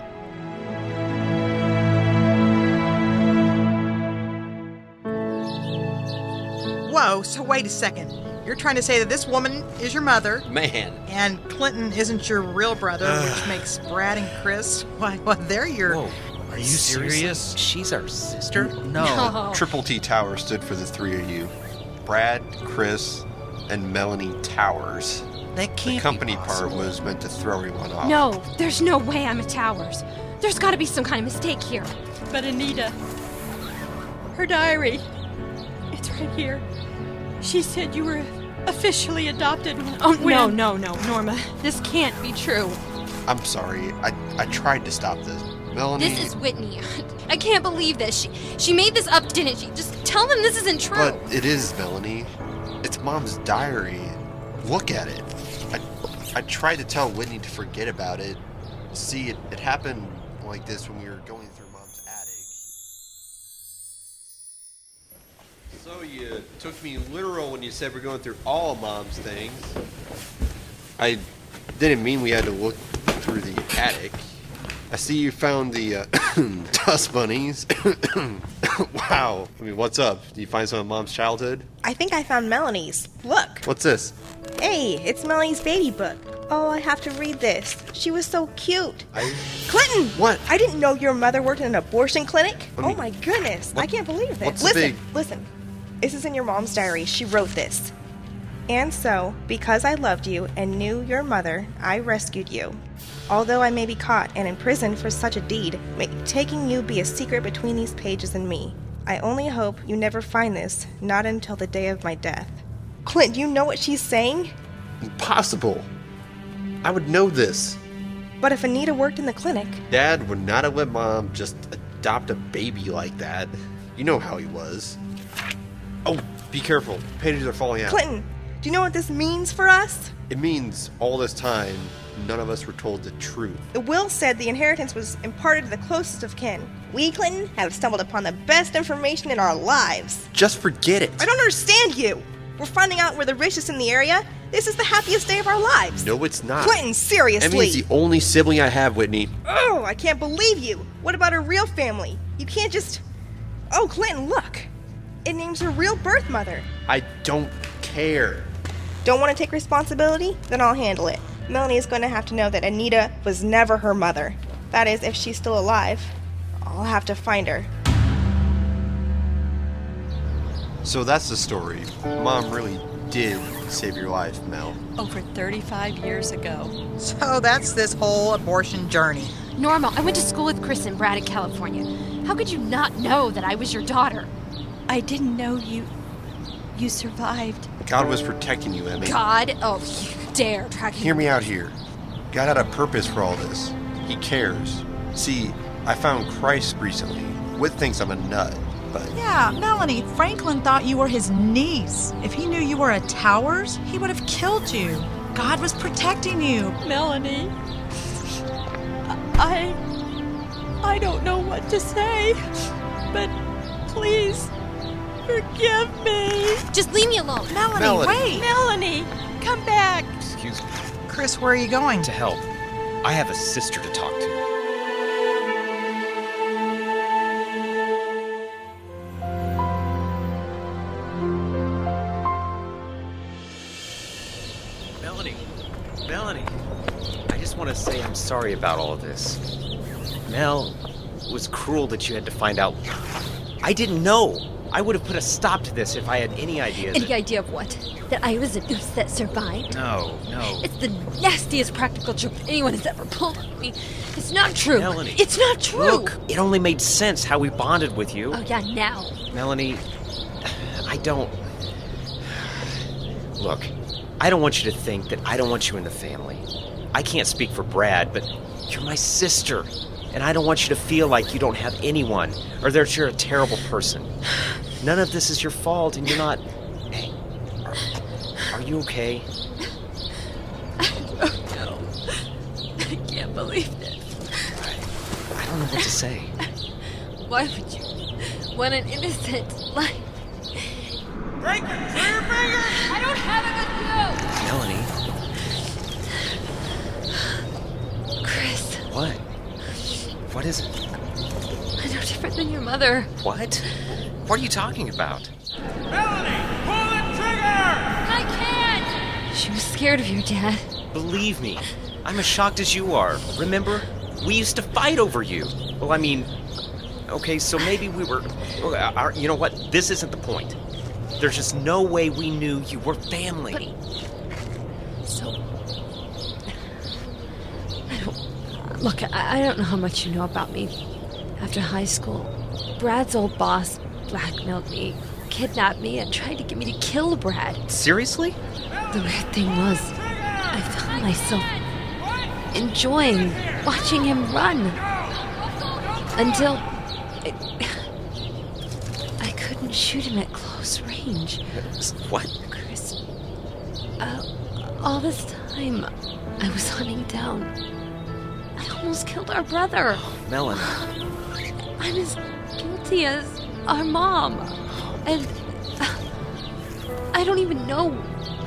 Whoa, 6.91 7.23
so 7.23 7.43
wait 7.43 7.67
a 7.67 7.69
second. 7.69 8.11
You're 8.47 8.57
trying 8.57 8.77
to 8.77 8.83
say 8.83 8.99
that 9.01 9.09
this 9.09 9.27
woman 9.27 9.63
is 9.81 9.93
your 9.93 10.03
mother, 10.03 10.43
Man, 10.49 10.93
and 11.09 11.43
Clinton 11.51 11.93
isn't 11.93 12.29
your 12.29 12.43
real 12.43 12.75
brother, 12.75 13.21
which 13.21 13.49
makes 13.49 13.79
Brad 13.79 14.19
and 14.19 14.43
Chris, 14.43 14.83
why, 14.99 15.19
well, 15.19 15.37
they're 15.43 15.67
your. 15.67 15.97
Whoa, 15.97 16.11
are 16.57 16.61
you 16.61 16.65
serious? 16.65 17.55
She's 17.59 17.93
our 17.93 18.09
sister? 18.09 18.69
No. 18.85 19.53
Triple 19.55 19.83
T 19.83 19.99
Tower 19.99 20.39
stood 20.39 20.65
for 20.65 20.75
the 20.75 20.87
three 20.87 21.15
of 21.21 21.31
you 21.31 21.49
Brad, 22.07 22.43
Chris, 22.65 23.25
and 23.69 23.93
Melanie 23.93 24.35
Towers. 24.43 25.23
That 25.55 25.69
The 25.77 25.83
can't 25.83 25.97
be 25.97 26.01
company 26.01 26.37
part 26.37 26.71
was 26.71 27.03
meant 27.03 27.21
to 27.23 27.29
throw 27.29 27.59
everyone 27.59 27.93
off. 27.93 28.09
No, 28.09 28.43
there's 28.57 28.81
no 28.81 28.97
way 28.97 29.27
I'm 29.27 29.39
a 29.41 29.45
Towers. 29.45 30.03
There's 30.41 30.59
gotta 30.59 30.79
be 30.79 30.87
some 30.87 31.05
kind 31.05 31.19
of 31.27 31.33
mistake 31.33 31.63
here. 31.63 31.85
But 32.33 32.45
Anita, 32.45 32.91
her 34.37 34.47
diary, 34.47 34.99
it's 35.93 36.09
right 36.11 36.31
here. 36.31 36.61
She 37.43 37.61
said 37.61 37.95
you 37.95 38.05
were 38.05 38.25
officially 38.67 39.29
adopted. 39.29 39.77
Oh, 40.01 40.17
when- 40.17 40.57
no, 40.57 40.77
no, 40.77 40.95
no, 40.95 40.95
Norma. 41.07 41.39
This 41.61 41.81
can't 41.81 42.21
be 42.23 42.33
true. 42.33 42.71
I'm 43.27 43.45
sorry. 43.45 43.93
I, 44.03 44.15
I 44.39 44.47
tried 44.47 44.85
to 44.87 44.91
stop 44.91 45.19
this. 45.23 45.43
Melanie. 45.77 46.09
This 46.09 46.25
is 46.25 46.37
Whitney. 46.37 46.81
I 47.29 47.37
can't 47.37 47.63
believe 47.63 47.99
this. 47.99 48.23
She 48.23 48.31
she 48.59 48.73
made 48.73 48.95
this 48.95 49.07
up, 49.09 49.29
didn't 49.29 49.59
she? 49.59 49.67
Just 49.69 50.07
tell 50.07 50.27
them 50.27 50.39
this 50.39 50.57
isn't 50.63 50.81
true. 50.81 50.97
But 50.97 51.15
it 51.33 51.45
is, 51.45 51.77
Melanie. 51.77 52.25
It's 52.83 52.99
Mom's 53.01 53.37
diary. 53.39 54.01
Look 54.65 54.91
at 54.91 55.07
it. 55.07 55.23
I, 55.73 55.81
I 56.39 56.41
tried 56.43 56.77
to 56.77 56.85
tell 56.85 57.11
Whitney 57.11 57.39
to 57.41 57.51
forget 57.51 57.89
about 57.89 58.21
it. 58.21 58.39
See, 58.95 59.29
it, 59.29 59.37
it 59.53 59.61
happened 59.61 60.09
like 60.45 60.65
this 60.65 60.89
when 60.89 60.99
we 61.03 61.11
were 61.11 61.21
going 61.27 61.47
through 61.49 61.71
Mom's 61.71 62.07
attic. 62.09 62.45
So 65.85 66.03
you 66.03 66.43
took 66.59 66.83
me 66.83 66.97
literal 67.13 67.53
when 67.53 67.63
you 67.63 67.71
said 67.71 67.93
we're 67.93 68.01
going 68.01 68.21
through 68.21 68.39
all 68.47 68.73
of 68.73 68.81
Mom's 68.81 69.19
things. 69.19 69.75
I 70.99 71.19
didn't 71.79 72.03
mean 72.03 72.23
we 72.23 72.31
had 72.31 72.45
to 72.45 72.51
look 72.51 72.77
through 73.21 73.43
the 73.43 73.63
attic. 73.79 74.13
I 74.93 74.97
see 74.97 75.17
you 75.17 75.33
found 75.33 75.75
the 75.75 75.97
uh, 75.97 76.05
dust 76.87 77.13
bunnies. 77.13 77.67
wow. 78.95 79.49
I 79.59 79.63
mean, 79.63 79.77
what's 79.77 79.99
up? 79.99 80.27
Did 80.29 80.39
you 80.39 80.47
find 80.47 80.69
some 80.69 80.79
of 80.79 80.87
Mom's 80.87 81.13
childhood? 81.13 81.65
I 81.83 81.93
think 81.93 82.13
I 82.13 82.23
found 82.23 82.49
Melanie's. 82.49 83.09
Look. 83.25 83.65
What's 83.65 83.83
this? 83.83 84.13
Hey, 84.61 84.95
it's 85.05 85.25
Melanie's 85.25 85.61
baby 85.61 85.91
book. 85.91 86.17
Oh, 86.51 86.71
I 86.71 86.79
have 86.79 87.01
to 87.03 87.11
read 87.13 87.41
this. 87.41 87.77
She 87.93 88.13
was 88.13 88.25
so 88.27 88.47
cute. 88.57 89.05
I. 89.13 89.35
Clinton! 89.67 90.07
What? 90.19 90.41
I 90.49 90.57
didn't 90.57 90.79
know 90.79 90.95
your 90.95 91.15
mother 91.15 91.43
worked 91.43 91.61
in 91.61 91.67
an 91.67 91.75
abortion 91.75 92.25
clinic. 92.25 92.57
I 92.79 92.83
oh 92.93 92.95
my 92.95 93.11
goodness. 93.11 93.75
I 93.77 93.87
can't 93.87 94.07
believe 94.07 94.39
this. 94.39 94.63
listen, 94.63 94.81
big- 94.93 94.97
listen. 95.15 95.45
This 96.01 96.15
is 96.15 96.25
in 96.25 96.35
your 96.35 96.45
mom's 96.45 96.75
diary. 96.75 97.05
She 97.05 97.25
wrote 97.25 97.49
this. 97.51 97.91
And 98.69 98.93
so, 98.93 99.33
because 99.47 99.85
I 99.85 99.95
loved 99.95 100.27
you 100.27 100.49
and 100.57 100.79
knew 100.79 101.03
your 101.03 101.23
mother, 101.23 101.67
I 101.81 102.01
rescued 102.01 102.49
you. 102.49 102.75
Although 103.31 103.63
I 103.63 103.71
may 103.71 103.87
be 103.87 103.95
caught 103.95 104.31
and 104.35 104.49
imprisoned 104.49 104.99
for 104.99 105.11
such 105.11 105.37
a 105.37 105.41
deed, 105.41 105.79
may 105.97 106.09
taking 106.25 106.69
you 106.69 106.83
be 106.83 107.01
a 107.01 107.05
secret 107.05 107.43
between 107.43 107.77
these 107.77 107.95
pages 107.95 108.35
and 108.35 108.49
me. 108.49 108.75
I 109.07 109.19
only 109.19 109.47
hope 109.47 109.79
you 109.87 109.97
never 109.97 110.21
find 110.21 110.57
this, 110.57 110.87
not 111.01 111.27
until 111.27 111.55
the 111.55 111.69
day 111.69 111.89
of 111.89 112.03
my 112.03 112.17
death. 112.17 112.51
Clint, 113.05 113.35
do 113.35 113.41
you 113.41 113.47
know 113.47 113.65
what 113.65 113.79
she's 113.79 114.01
saying? 114.01 114.51
Impossible. 115.01 115.85
I 116.83 116.91
would 116.91 117.09
know 117.09 117.31
this. 117.31 117.77
But 118.41 118.51
if 118.51 118.65
Anita 118.65 118.93
worked 118.93 119.21
in 119.21 119.27
the 119.27 119.33
clinic, 119.33 119.69
Dad 119.91 120.29
would 120.29 120.41
not 120.41 120.65
have 120.65 120.75
let 120.75 120.89
Mom 120.89 121.33
just 121.33 121.57
adopt 121.73 122.31
a 122.31 122.35
baby 122.35 122.91
like 122.91 123.17
that. 123.19 123.49
You 123.97 124.03
know 124.05 124.19
how 124.19 124.37
he 124.37 124.47
was. 124.47 124.99
Oh, 126.05 126.19
be 126.51 126.61
careful. 126.61 126.99
Pages 127.21 127.47
are 127.47 127.53
falling 127.53 127.83
out. 127.83 127.91
Clinton, 127.91 128.25
do 128.61 128.69
you 128.69 128.73
know 128.73 128.81
what 128.81 128.93
this 128.93 129.11
means 129.11 129.53
for 129.53 129.69
us? 129.69 130.11
It 130.31 130.39
means 130.39 130.91
all 130.99 131.19
this 131.19 131.33
time, 131.33 131.77
none 132.27 132.41
of 132.41 132.51
us 132.51 132.67
were 132.67 132.73
told 132.73 133.03
the 133.03 133.13
truth. 133.13 133.59
The 133.73 133.81
will 133.81 134.09
said 134.09 134.39
the 134.39 134.49
inheritance 134.49 134.95
was 134.95 135.17
imparted 135.23 135.65
to 135.65 135.71
the 135.71 135.77
closest 135.79 136.23
of 136.23 136.35
kin. 136.37 136.69
We, 136.93 137.13
Clinton, 137.13 137.49
have 137.57 137.75
stumbled 137.75 138.01
upon 138.01 138.25
the 138.25 138.33
best 138.33 138.75
information 138.75 139.31
in 139.31 139.39
our 139.39 139.55
lives. 139.55 140.29
Just 140.33 140.59
forget 140.59 141.03
it. 141.03 141.11
I 141.21 141.27
don't 141.27 141.39
understand 141.39 141.97
you. 141.97 142.23
We're 142.59 142.67
finding 142.67 143.01
out 143.01 143.17
we're 143.17 143.27
the 143.27 143.35
richest 143.35 143.69
in 143.69 143.79
the 143.79 143.91
area. 143.91 144.27
This 144.51 144.67
is 144.67 144.77
the 144.77 144.85
happiest 144.85 145.29
day 145.29 145.39
of 145.39 145.47
our 145.47 145.61
lives. 145.61 146.07
No, 146.07 146.25
it's 146.25 146.43
not. 146.43 146.65
Clinton, 146.67 146.95
seriously. 146.95 147.59
Emmy's 147.59 147.75
the 147.75 147.95
only 147.95 148.21
sibling 148.21 148.61
I 148.61 148.69
have, 148.69 148.97
Whitney. 148.97 149.29
Oh, 149.47 149.85
I 149.85 149.95
can't 149.95 150.19
believe 150.19 150.59
you. 150.59 150.87
What 151.03 151.15
about 151.15 151.33
her 151.33 151.43
real 151.43 151.67
family? 151.67 152.19
You 152.39 152.47
can't 152.47 152.73
just. 152.73 153.01
Oh, 153.73 153.87
Clinton, 153.89 154.29
look. 154.29 154.61
It 155.27 155.35
names 155.35 155.61
her 155.61 155.71
real 155.71 155.97
birth 155.97 156.31
mother. 156.31 156.63
I 156.89 157.01
don't 157.25 157.51
care. 157.83 158.45
Don't 159.07 159.21
want 159.21 159.31
to 159.31 159.41
take 159.41 159.53
responsibility? 159.53 160.37
Then 160.49 160.61
I'll 160.61 160.75
handle 160.75 161.07
it. 161.07 161.21
Melanie 161.49 161.77
is 161.77 161.87
going 161.87 162.03
to 162.03 162.09
have 162.09 162.27
to 162.27 162.35
know 162.35 162.51
that 162.51 162.65
Anita 162.65 163.13
was 163.25 163.45
never 163.45 163.77
her 163.77 163.95
mother. 163.95 164.35
That 164.73 164.89
is, 164.89 165.05
if 165.05 165.15
she's 165.15 165.37
still 165.37 165.57
alive. 165.57 166.05
I'll 166.65 166.83
have 166.83 167.05
to 167.05 167.15
find 167.15 167.47
her. 167.47 167.65
So 170.83 171.05
that's 171.05 171.29
the 171.29 171.37
story. 171.37 171.83
Mom 172.05 172.51
really 172.51 172.81
did 173.11 173.41
save 173.71 173.95
your 173.97 174.09
life, 174.09 174.43
Mel. 174.49 174.77
Over 174.99 175.21
35 175.21 175.99
years 175.99 176.33
ago. 176.33 176.69
So 176.99 177.39
that's 177.39 177.75
this 177.75 177.93
whole 177.93 178.35
abortion 178.35 178.91
journey. 178.91 179.29
Norma, 179.57 179.93
I 179.95 180.01
went 180.01 180.17
to 180.17 180.23
school 180.23 180.47
with 180.47 180.61
Chris 180.65 180.85
and 180.85 180.99
Brad 180.99 181.19
in 181.19 181.25
California. 181.25 181.85
How 182.27 182.35
could 182.35 182.51
you 182.51 182.59
not 182.59 182.97
know 182.97 183.31
that 183.31 183.45
I 183.45 183.55
was 183.55 183.73
your 183.73 183.85
daughter? 183.85 184.27
I 184.89 184.99
didn't 184.99 185.37
know 185.37 185.55
you. 185.55 185.87
You 186.79 186.89
survived. 186.89 187.69
God 187.87 188.09
was 188.09 188.23
protecting 188.23 188.75
you, 188.75 188.87
Emmy. 188.87 189.07
God? 189.07 189.57
Oh, 189.63 189.79
you 189.79 190.35
dare 190.35 190.69
try 190.69 190.91
to. 190.91 190.97
Hear 190.97 191.15
me 191.15 191.27
out 191.29 191.43
here. 191.43 191.73
God 192.33 192.49
had 192.49 192.59
a 192.59 192.65
purpose 192.65 193.07
for 193.07 193.23
all 193.23 193.37
this. 193.37 193.73
He 194.07 194.17
cares. 194.17 194.85
See, 195.15 195.53
I 195.87 195.95
found 195.95 196.29
Christ 196.33 196.77
recently. 196.79 197.23
Whit 197.59 197.73
thinks 197.73 198.01
I'm 198.01 198.11
a 198.11 198.17
nut, 198.17 198.57
but 198.93 199.11
Yeah, 199.15 199.57
Melanie, 199.59 200.03
Franklin 200.17 200.61
thought 200.61 200.85
you 200.85 200.99
were 200.99 201.09
his 201.09 201.31
niece. 201.31 202.13
If 202.23 202.35
he 202.35 202.45
knew 202.47 202.61
you 202.61 202.77
were 202.77 202.91
a 202.91 203.01
Towers, 203.01 203.77
he 203.87 203.97
would 203.97 204.11
have 204.11 204.27
killed 204.27 204.71
you. 204.71 205.03
God 205.35 205.61
was 205.61 205.73
protecting 205.73 206.43
you. 206.43 206.71
Melanie. 206.87 207.51
I. 209.39 209.75
I 210.83 210.99
don't 210.99 211.25
know 211.25 211.39
what 211.39 211.69
to 211.71 211.81
say, 211.81 212.35
but 213.13 213.29
please 213.89 214.49
forgive 215.27 216.05
me. 216.05 216.55
Just 216.73 216.93
leave 216.93 217.09
me 217.09 217.19
alone. 217.19 217.53
Melanie, 217.53 217.81
Melanie. 217.81 218.07
wait. 218.07 218.41
Melanie, 218.41 219.05
come 219.43 219.65
back. 219.67 220.05
Excuse 220.17 220.63
me. 220.63 220.69
Chris, 221.09 221.41
where 221.41 221.53
are 221.53 221.57
you 221.57 221.69
going? 221.69 222.03
To 222.03 222.11
help. 222.11 222.39
I 223.05 223.13
have 223.13 223.31
a 223.31 223.35
sister 223.35 223.81
to 223.81 223.89
talk 223.93 224.13
to. 224.13 224.27
Melanie. 235.03 235.37
Melanie. 236.09 236.45
I 237.31 237.39
just 237.39 237.57
want 237.57 237.71
to 237.71 237.77
say 237.77 238.03
I'm 238.03 238.15
sorry 238.15 238.53
about 238.53 238.79
all 238.79 238.93
of 238.93 239.01
this. 239.03 239.39
Mel, 240.31 240.75
it 241.27 241.33
was 241.33 241.49
cruel 241.49 241.87
that 241.89 242.09
you 242.09 242.15
had 242.15 242.27
to 242.27 242.33
find 242.33 242.59
out. 242.59 242.75
I 243.63 243.73
didn't 243.73 244.03
know. 244.03 244.56
I 244.77 244.83
would 244.83 244.95
have 244.95 245.07
put 245.07 245.17
a 245.17 245.23
stop 245.23 245.63
to 245.63 245.75
this 245.75 245.97
if 245.97 246.07
I 246.07 246.19
had 246.19 246.31
any 246.35 246.61
idea. 246.61 246.91
Any 246.91 247.07
That... 247.07 247.11
idea 247.13 247.39
of 247.39 247.51
what? 247.51 247.71
That 248.11 248.23
I 248.23 248.37
was 248.37 248.57
a 248.57 248.61
oops 248.71 248.89
that 248.89 249.09
survived? 249.09 249.75
No, 249.75 250.19
no. 250.29 250.61
It's 250.63 250.77
the 250.77 250.89
nastiest 251.23 251.73
practical 251.73 252.13
joke 252.13 252.35
anyone 252.47 252.75
has 252.75 252.85
ever 252.85 253.07
pulled 253.07 253.39
on 253.39 253.59
me. 253.59 253.71
It's 254.19 254.33
not 254.33 254.55
true. 254.55 254.79
Melanie. 254.79 255.15
It's 255.17 255.39
not 255.39 255.63
true. 255.63 255.81
Look, 255.81 256.19
it 256.29 256.37
only 256.37 256.59
made 256.59 256.83
sense 256.83 257.25
how 257.25 257.39
we 257.39 257.49
bonded 257.49 257.97
with 257.97 258.15
you. 258.15 258.35
Oh, 258.35 258.41
yeah, 258.41 258.61
now. 258.75 259.09
Melanie, 259.33 259.79
I 260.87 260.99
don't. 260.99 261.31
Look, 263.41 263.67
I 264.21 264.29
don't 264.29 264.43
want 264.43 264.63
you 264.63 264.71
to 264.71 264.77
think 264.77 265.09
that 265.09 265.21
I 265.25 265.39
don't 265.39 265.49
want 265.49 265.71
you 265.71 265.79
in 265.79 265.85
the 265.85 265.91
family. 265.91 266.39
I 266.95 267.01
can't 267.01 267.27
speak 267.27 267.49
for 267.49 267.63
Brad, 267.63 268.13
but 268.13 268.29
you're 268.69 268.83
my 268.83 268.95
sister. 268.95 269.65
And 270.13 270.23
I 270.23 270.35
don't 270.35 270.45
want 270.45 270.69
you 270.69 270.75
to 270.75 270.81
feel 270.81 271.09
like 271.09 271.33
you 271.33 271.41
don't 271.41 271.57
have 271.57 271.75
anyone 271.83 272.35
or 272.63 272.71
that 272.71 272.95
you're 272.95 273.09
a 273.09 273.13
terrible 273.13 273.57
person. 273.71 274.07
None 274.87 275.01
of 275.01 275.11
this 275.11 275.31
is 275.31 275.43
your 275.43 275.51
fault, 275.51 275.97
and 275.97 276.09
you're 276.09 276.17
not. 276.17 276.39
Hey, 276.93 277.13
are, 277.65 277.75
are 278.55 278.63
you 278.63 278.79
okay? 278.83 279.21
No. 281.57 281.77
I 282.79 282.95
can't 283.09 283.35
believe 283.35 283.81
this. 283.81 283.97
I 285.35 285.45
don't 285.47 285.59
know 285.59 285.65
what 285.65 285.83
to 285.83 285.91
say. 285.91 286.19
Why 287.27 287.49
would 287.49 287.75
you 287.75 288.57
want 288.57 288.75
an 288.75 288.89
innocent 288.89 289.53
life? 289.75 289.97
Break 291.41 291.65
it! 291.65 291.91
Clear 291.91 292.11
your 292.13 292.23
finger! 292.23 292.63
I 292.93 293.01
don't 293.03 293.19
have 293.19 293.45
it 293.51 293.57
with 293.59 293.71
Melanie! 298.07 298.23
Chris, 298.23 298.77
what? 298.93 299.17
What 300.33 300.45
is 300.47 300.61
it? 300.61 300.96
I'm 301.97 302.03
no 302.03 302.09
different 302.09 302.37
than 302.37 302.51
your 302.51 302.61
mother. 302.61 303.03
What? 303.23 303.55
What 304.27 304.39
are 304.39 304.43
you 304.43 304.51
talking 304.51 304.91
about? 304.91 305.31
Melanie, 305.59 306.45
pull 306.67 306.85
the 306.85 307.01
trigger! 307.17 307.41
I 307.43 308.23
can't! 308.39 309.35
She 309.37 309.51
was 309.51 309.63
scared 309.63 310.01
of 310.01 310.07
your 310.09 310.21
dad. 310.23 310.59
Believe 310.93 311.41
me, 311.41 311.59
I'm 312.05 312.19
as 312.19 312.27
shocked 312.27 312.61
as 312.61 312.75
you 312.75 312.95
are. 312.95 313.17
Remember? 313.39 313.81
We 314.27 314.35
used 314.35 314.57
to 314.57 314.63
fight 314.63 314.99
over 314.99 315.23
you. 315.23 315.47
Well, 315.81 315.93
I 315.93 315.97
mean, 315.97 316.27
okay, 317.09 317.39
so 317.39 317.59
maybe 317.61 317.89
we 317.89 318.05
were. 318.05 318.21
uh, 318.63 318.93
our- 318.95 319.13
You 319.13 319.29
know 319.29 319.35
what? 319.35 319.73
This 319.73 319.91
isn't 319.91 320.11
the 320.11 320.19
point. 320.19 320.55
There's 321.19 321.37
just 321.37 321.55
no 321.57 321.81
way 321.83 322.11
we 322.11 322.31
knew 322.31 322.61
you 322.69 322.79
were 322.81 322.95
family. 322.95 323.75
So. 325.05 325.31
I 327.89 327.97
don't. 328.05 328.83
Look, 328.83 329.03
I, 329.03 329.39
I 329.39 329.43
don't 329.43 329.57
know 329.57 329.65
how 329.65 329.79
much 329.79 330.05
you 330.05 330.13
know 330.15 330.25
about 330.25 330.53
me. 330.53 330.86
After 331.47 331.61
high 331.61 331.85
school, 331.85 332.27
Brad's 332.81 333.15
old 333.15 333.39
boss 333.39 333.79
blackmailed 334.09 334.69
me, 334.69 334.97
kidnapped 335.31 335.79
me, 335.79 336.01
and 336.01 336.13
tried 336.13 336.39
to 336.39 336.45
get 336.45 336.59
me 336.59 336.73
to 336.73 336.79
kill 336.81 337.15
Brad. 337.15 337.71
Seriously? 337.71 338.35
The 338.93 338.99
weird 338.99 339.33
thing 339.33 339.57
was, 339.57 339.81
I 339.93 340.61
found 340.77 341.05
myself 341.05 341.45
enjoying 342.57 343.33
watching 343.65 344.03
him 344.03 344.25
run. 344.33 344.59
Until. 346.19 346.55
I, 346.55 347.33
I 349.21 349.31
couldn't 349.37 349.73
shoot 349.73 350.03
him 350.03 350.19
at 350.19 350.33
close 350.33 350.81
range. 350.81 351.43
What? 352.11 352.27
Chris. 352.51 353.03
Uh, 354.01 354.21
all 354.83 354.99
this 354.99 355.25
time, 355.27 355.85
I 356.41 356.51
was 356.51 356.69
hunting 356.71 357.05
down. 357.05 357.45
I 358.59 358.67
almost 358.79 359.07
killed 359.07 359.31
our 359.31 359.45
brother. 359.45 359.97
Melanie. 360.29 361.13
I'm 361.79 361.97
as 361.97 362.15
guilty 362.59 363.05
as 363.07 363.41
our 363.67 363.85
mom. 363.85 364.39
And 365.07 365.27
uh, 365.81 367.11
I 367.15 367.25
don't 367.25 367.39
even 367.39 367.67
know 367.67 367.91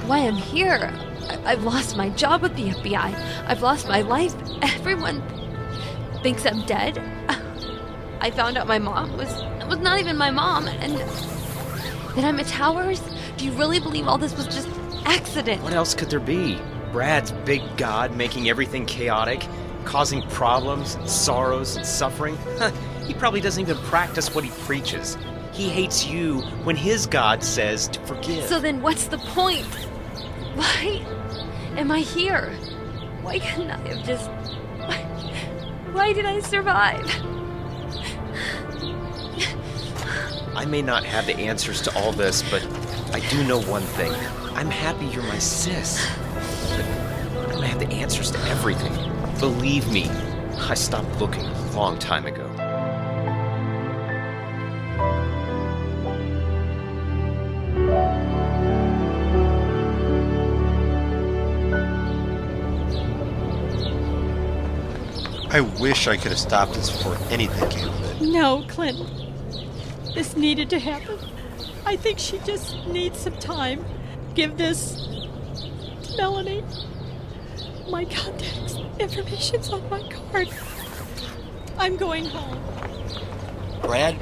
why 0.07 0.19
I'm 0.19 0.35
here. 0.35 0.91
I- 1.29 1.51
I've 1.51 1.63
lost 1.63 1.95
my 1.95 2.09
job 2.09 2.41
with 2.41 2.55
the 2.55 2.69
FBI. 2.69 3.13
I've 3.47 3.61
lost 3.61 3.87
my 3.87 4.01
life. 4.01 4.33
Everyone 4.61 5.21
thinks 6.23 6.45
I'm 6.45 6.65
dead. 6.65 7.01
I 8.21 8.31
found 8.31 8.57
out 8.57 8.67
my 8.67 8.79
mom 8.79 9.15
was 9.15 9.29
was 9.69 9.77
not 9.79 9.99
even 9.99 10.17
my 10.17 10.31
mom, 10.31 10.67
and 10.67 10.97
that 10.97 12.25
I'm 12.25 12.39
at 12.39 12.47
Towers. 12.47 12.99
Do 13.37 13.45
you 13.45 13.51
really 13.53 13.79
believe 13.79 14.07
all 14.07 14.17
this 14.17 14.35
was 14.35 14.45
just 14.47 14.67
accident? 15.05 15.61
What 15.63 15.73
else 15.73 15.93
could 15.93 16.09
there 16.09 16.19
be? 16.19 16.59
Brad's 16.91 17.31
big 17.31 17.61
god 17.77 18.17
making 18.17 18.49
everything 18.49 18.85
chaotic, 18.85 19.47
causing 19.85 20.23
problems 20.23 20.95
and 20.95 21.07
sorrows 21.09 21.75
and 21.77 21.85
suffering. 21.85 22.37
He 23.09 23.15
probably 23.15 23.41
doesn't 23.41 23.59
even 23.59 23.75
practice 23.85 24.35
what 24.35 24.43
he 24.43 24.51
preaches. 24.65 25.17
He 25.51 25.67
hates 25.67 26.05
you 26.05 26.41
when 26.63 26.75
his 26.75 27.07
God 27.07 27.43
says 27.43 27.87
to 27.87 27.99
forgive. 28.01 28.43
So 28.43 28.59
then, 28.59 28.83
what's 28.83 29.07
the 29.07 29.17
point? 29.17 29.65
Why 30.53 31.03
am 31.75 31.89
I 31.89 32.01
here? 32.01 32.51
Why 33.23 33.39
couldn't 33.39 33.71
I 33.71 33.87
have 33.87 34.05
just? 34.05 34.29
Why, 35.91 36.13
did 36.13 36.25
I 36.25 36.39
survive? 36.41 37.03
I 40.55 40.65
may 40.65 40.83
not 40.83 41.03
have 41.03 41.25
the 41.25 41.35
answers 41.35 41.81
to 41.81 41.95
all 41.97 42.11
this, 42.11 42.43
but 42.51 42.63
I 43.11 43.21
do 43.31 43.43
know 43.43 43.59
one 43.63 43.81
thing. 43.81 44.13
I'm 44.53 44.69
happy 44.69 45.07
you're 45.07 45.23
my 45.23 45.39
sis. 45.39 46.07
But 46.69 46.85
I 46.85 47.51
don't 47.53 47.63
have 47.63 47.79
the 47.79 47.89
answers 47.91 48.29
to 48.29 48.39
everything. 48.49 48.93
Believe 49.39 49.91
me, 49.91 50.07
I 50.59 50.75
stopped 50.75 51.19
looking 51.19 51.45
a 51.45 51.71
long 51.71 51.97
time 51.97 52.27
ago. 52.27 52.48
I 65.51 65.61
wish 65.61 66.07
I 66.07 66.15
could 66.15 66.29
have 66.29 66.39
stopped 66.39 66.73
this 66.73 66.91
before 66.91 67.17
anything 67.31 67.69
came 67.69 67.87
of 67.89 68.03
it. 68.03 68.21
No, 68.21 68.63
Clint. 68.67 68.99
This 70.13 70.37
needed 70.37 70.69
to 70.69 70.79
happen. 70.79 71.17
I 71.87 71.95
think 71.95 72.19
she 72.19 72.37
just 72.39 72.85
needs 72.85 73.19
some 73.19 73.35
time. 73.37 73.83
Give 74.35 74.55
this 74.57 75.07
to 76.03 76.17
Melanie. 76.17 76.63
My 77.89 78.05
contacts 78.05 78.75
information's 78.99 79.71
on 79.71 79.89
my 79.89 80.07
card. 80.31 80.49
I'm 81.79 81.97
going 81.97 82.25
home. 82.25 82.61
Brad, 83.81 84.17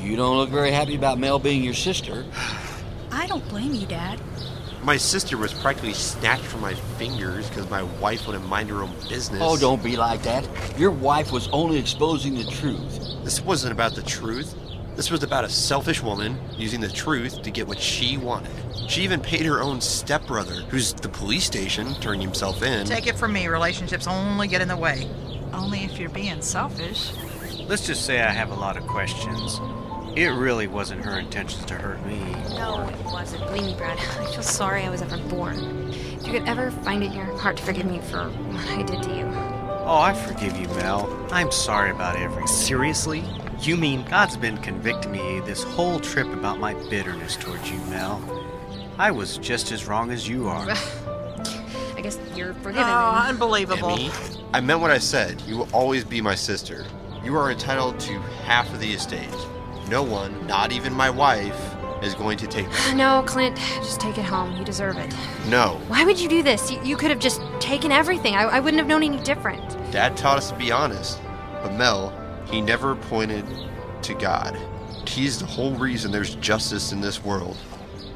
you 0.00 0.16
don't 0.16 0.38
look 0.38 0.48
very 0.48 0.70
happy 0.70 0.94
about 0.94 1.18
Mel 1.18 1.38
being 1.38 1.62
your 1.62 1.74
sister. 1.74 2.24
I 3.12 3.26
don't 3.26 3.46
blame 3.50 3.74
you, 3.74 3.86
Dad. 3.86 4.18
My 4.82 4.96
sister 4.96 5.36
was 5.36 5.52
practically 5.52 5.92
snatched 5.92 6.44
from 6.44 6.62
my 6.62 6.74
fingers 6.74 7.48
because 7.48 7.68
my 7.68 7.82
wife 7.82 8.26
wouldn't 8.26 8.46
mind 8.46 8.70
her 8.70 8.82
own 8.82 8.94
business. 9.10 9.42
Oh, 9.42 9.58
don't 9.58 9.82
be 9.82 9.96
like 9.96 10.22
that. 10.22 10.48
Your 10.78 10.90
wife 10.90 11.32
was 11.32 11.48
only 11.48 11.78
exposing 11.78 12.34
the 12.34 12.44
truth. 12.44 12.98
This 13.22 13.42
wasn't 13.42 13.72
about 13.72 13.94
the 13.94 14.02
truth. 14.02 14.54
This 14.96 15.10
was 15.10 15.22
about 15.22 15.44
a 15.44 15.50
selfish 15.50 16.02
woman 16.02 16.38
using 16.56 16.80
the 16.80 16.88
truth 16.88 17.42
to 17.42 17.50
get 17.50 17.68
what 17.68 17.78
she 17.78 18.16
wanted. 18.16 18.50
She 18.88 19.02
even 19.02 19.20
paid 19.20 19.44
her 19.44 19.60
own 19.60 19.82
stepbrother, 19.82 20.62
who's 20.70 20.94
the 20.94 21.10
police 21.10 21.44
station, 21.44 21.94
turning 22.00 22.22
himself 22.22 22.62
in. 22.62 22.86
Take 22.86 23.06
it 23.06 23.16
from 23.16 23.34
me, 23.34 23.48
relationships 23.48 24.06
only 24.06 24.48
get 24.48 24.62
in 24.62 24.68
the 24.68 24.76
way. 24.76 25.08
Only 25.52 25.84
if 25.84 25.98
you're 25.98 26.08
being 26.08 26.40
selfish. 26.40 27.12
Let's 27.68 27.86
just 27.86 28.06
say 28.06 28.20
I 28.20 28.30
have 28.30 28.50
a 28.50 28.54
lot 28.54 28.78
of 28.78 28.86
questions. 28.86 29.60
It 30.16 30.28
really 30.28 30.66
wasn't 30.66 31.04
her 31.04 31.18
intentions 31.18 31.64
to 31.66 31.74
hurt 31.74 32.04
me. 32.04 32.18
No, 32.50 32.88
it 32.88 33.04
wasn't. 33.04 33.44
Believe 33.46 33.64
me, 33.64 33.74
Brad. 33.76 33.98
I 34.20 34.32
feel 34.32 34.42
sorry 34.42 34.82
I 34.82 34.90
was 34.90 35.02
ever 35.02 35.16
born. 35.28 35.88
If 35.90 36.26
you 36.26 36.32
could 36.32 36.48
ever 36.48 36.72
find 36.72 37.02
it 37.02 37.06
in 37.06 37.12
your 37.12 37.36
heart 37.38 37.56
to 37.58 37.62
forgive 37.62 37.86
me 37.86 38.00
for 38.00 38.28
what 38.28 38.66
I 38.68 38.82
did 38.82 39.02
to 39.04 39.16
you. 39.16 39.24
Oh, 39.86 40.00
I 40.00 40.12
forgive 40.12 40.56
you, 40.56 40.66
Mel. 40.68 41.08
I'm 41.30 41.52
sorry 41.52 41.90
about 41.90 42.16
everything. 42.16 42.48
Seriously? 42.48 43.24
You 43.60 43.76
mean 43.76 44.04
God's 44.04 44.36
been 44.36 44.58
convicting 44.58 45.12
me 45.12 45.40
this 45.40 45.62
whole 45.62 46.00
trip 46.00 46.26
about 46.28 46.58
my 46.58 46.74
bitterness 46.90 47.36
towards 47.36 47.70
you, 47.70 47.78
Mel? 47.82 48.20
I 48.98 49.10
was 49.12 49.38
just 49.38 49.70
as 49.70 49.86
wrong 49.86 50.10
as 50.10 50.28
you 50.28 50.48
are. 50.48 50.68
I 51.96 52.00
guess 52.02 52.18
you're 52.34 52.54
forgiven. 52.54 52.84
Oh, 52.84 53.12
then. 53.14 53.30
unbelievable. 53.30 53.90
Emmy, 53.90 54.10
I 54.52 54.60
meant 54.60 54.80
what 54.80 54.90
I 54.90 54.98
said. 54.98 55.40
You 55.42 55.58
will 55.58 55.68
always 55.72 56.04
be 56.04 56.20
my 56.20 56.34
sister. 56.34 56.84
You 57.22 57.36
are 57.36 57.50
entitled 57.50 58.00
to 58.00 58.18
half 58.44 58.72
of 58.72 58.80
the 58.80 58.92
estate. 58.92 59.28
No 59.90 60.04
one, 60.04 60.46
not 60.46 60.70
even 60.70 60.92
my 60.92 61.10
wife, 61.10 61.74
is 62.00 62.14
going 62.14 62.38
to 62.38 62.46
take 62.46 62.66
it. 62.70 62.94
No, 62.94 63.24
Clint, 63.26 63.56
just 63.78 64.00
take 64.00 64.18
it 64.18 64.24
home. 64.24 64.56
You 64.56 64.64
deserve 64.64 64.96
it. 64.98 65.12
No. 65.48 65.80
Why 65.88 66.04
would 66.04 66.18
you 66.20 66.28
do 66.28 66.44
this? 66.44 66.70
You, 66.70 66.80
you 66.84 66.96
could 66.96 67.10
have 67.10 67.18
just 67.18 67.40
taken 67.58 67.90
everything. 67.90 68.36
I, 68.36 68.44
I 68.44 68.60
wouldn't 68.60 68.78
have 68.78 68.86
known 68.86 69.02
any 69.02 69.18
different. 69.24 69.68
Dad 69.90 70.16
taught 70.16 70.38
us 70.38 70.50
to 70.50 70.56
be 70.56 70.70
honest. 70.70 71.20
But 71.60 71.74
Mel, 71.74 72.14
he 72.48 72.60
never 72.60 72.94
pointed 72.94 73.44
to 74.02 74.14
God. 74.14 74.56
He's 75.08 75.40
the 75.40 75.46
whole 75.46 75.72
reason 75.72 76.12
there's 76.12 76.36
justice 76.36 76.92
in 76.92 77.00
this 77.00 77.24
world. 77.24 77.56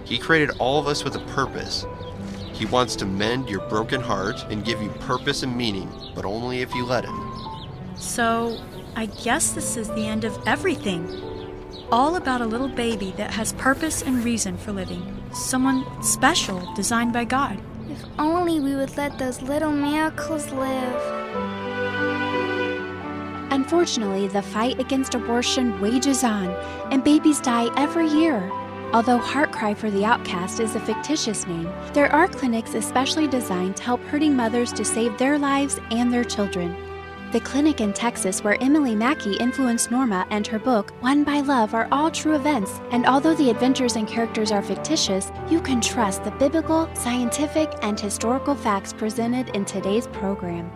He 0.04 0.16
created 0.16 0.50
all 0.60 0.78
of 0.78 0.86
us 0.86 1.02
with 1.02 1.16
a 1.16 1.24
purpose. 1.32 1.84
He 2.52 2.66
wants 2.66 2.94
to 2.96 3.04
mend 3.04 3.50
your 3.50 3.68
broken 3.68 4.00
heart 4.00 4.44
and 4.48 4.64
give 4.64 4.80
you 4.80 4.90
purpose 5.00 5.42
and 5.42 5.56
meaning, 5.56 5.90
but 6.14 6.24
only 6.24 6.60
if 6.60 6.72
you 6.72 6.84
let 6.84 7.04
him. 7.04 7.32
So, 7.96 8.60
I 8.94 9.06
guess 9.06 9.52
this 9.52 9.76
is 9.76 9.88
the 9.88 10.06
end 10.06 10.22
of 10.24 10.38
everything. 10.46 11.33
All 11.92 12.16
about 12.16 12.40
a 12.40 12.46
little 12.46 12.68
baby 12.68 13.12
that 13.16 13.30
has 13.30 13.52
purpose 13.52 14.02
and 14.02 14.24
reason 14.24 14.56
for 14.56 14.72
living. 14.72 15.22
Someone 15.32 15.84
special 16.02 16.72
designed 16.74 17.12
by 17.12 17.24
God. 17.24 17.60
If 17.88 18.02
only 18.18 18.58
we 18.58 18.74
would 18.74 18.96
let 18.96 19.18
those 19.18 19.42
little 19.42 19.70
miracles 19.70 20.50
live. 20.52 21.02
Unfortunately, 23.52 24.26
the 24.28 24.42
fight 24.42 24.80
against 24.80 25.14
abortion 25.14 25.80
wages 25.80 26.24
on, 26.24 26.48
and 26.90 27.04
babies 27.04 27.40
die 27.40 27.68
every 27.76 28.08
year. 28.08 28.50
Although 28.92 29.18
Heartcry 29.18 29.76
for 29.76 29.90
the 29.90 30.04
Outcast 30.04 30.60
is 30.60 30.74
a 30.74 30.80
fictitious 30.80 31.46
name, 31.46 31.70
there 31.92 32.10
are 32.12 32.28
clinics 32.28 32.74
especially 32.74 33.28
designed 33.28 33.76
to 33.76 33.82
help 33.82 34.02
hurting 34.04 34.34
mothers 34.34 34.72
to 34.72 34.84
save 34.84 35.16
their 35.18 35.38
lives 35.38 35.78
and 35.90 36.12
their 36.12 36.24
children. 36.24 36.74
The 37.34 37.40
clinic 37.40 37.80
in 37.80 37.92
Texas 37.92 38.44
where 38.44 38.56
Emily 38.62 38.94
Mackey 38.94 39.34
influenced 39.38 39.90
Norma 39.90 40.24
and 40.30 40.46
her 40.46 40.60
book, 40.60 40.92
Won 41.02 41.24
by 41.24 41.40
Love, 41.40 41.74
are 41.74 41.88
all 41.90 42.08
true 42.08 42.36
events, 42.36 42.80
and 42.92 43.04
although 43.06 43.34
the 43.34 43.50
adventures 43.50 43.96
and 43.96 44.06
characters 44.06 44.52
are 44.52 44.62
fictitious, 44.62 45.32
you 45.50 45.60
can 45.60 45.80
trust 45.80 46.22
the 46.22 46.30
biblical, 46.30 46.88
scientific, 46.94 47.72
and 47.82 47.98
historical 47.98 48.54
facts 48.54 48.92
presented 48.92 49.48
in 49.48 49.64
today's 49.64 50.06
program. 50.06 50.70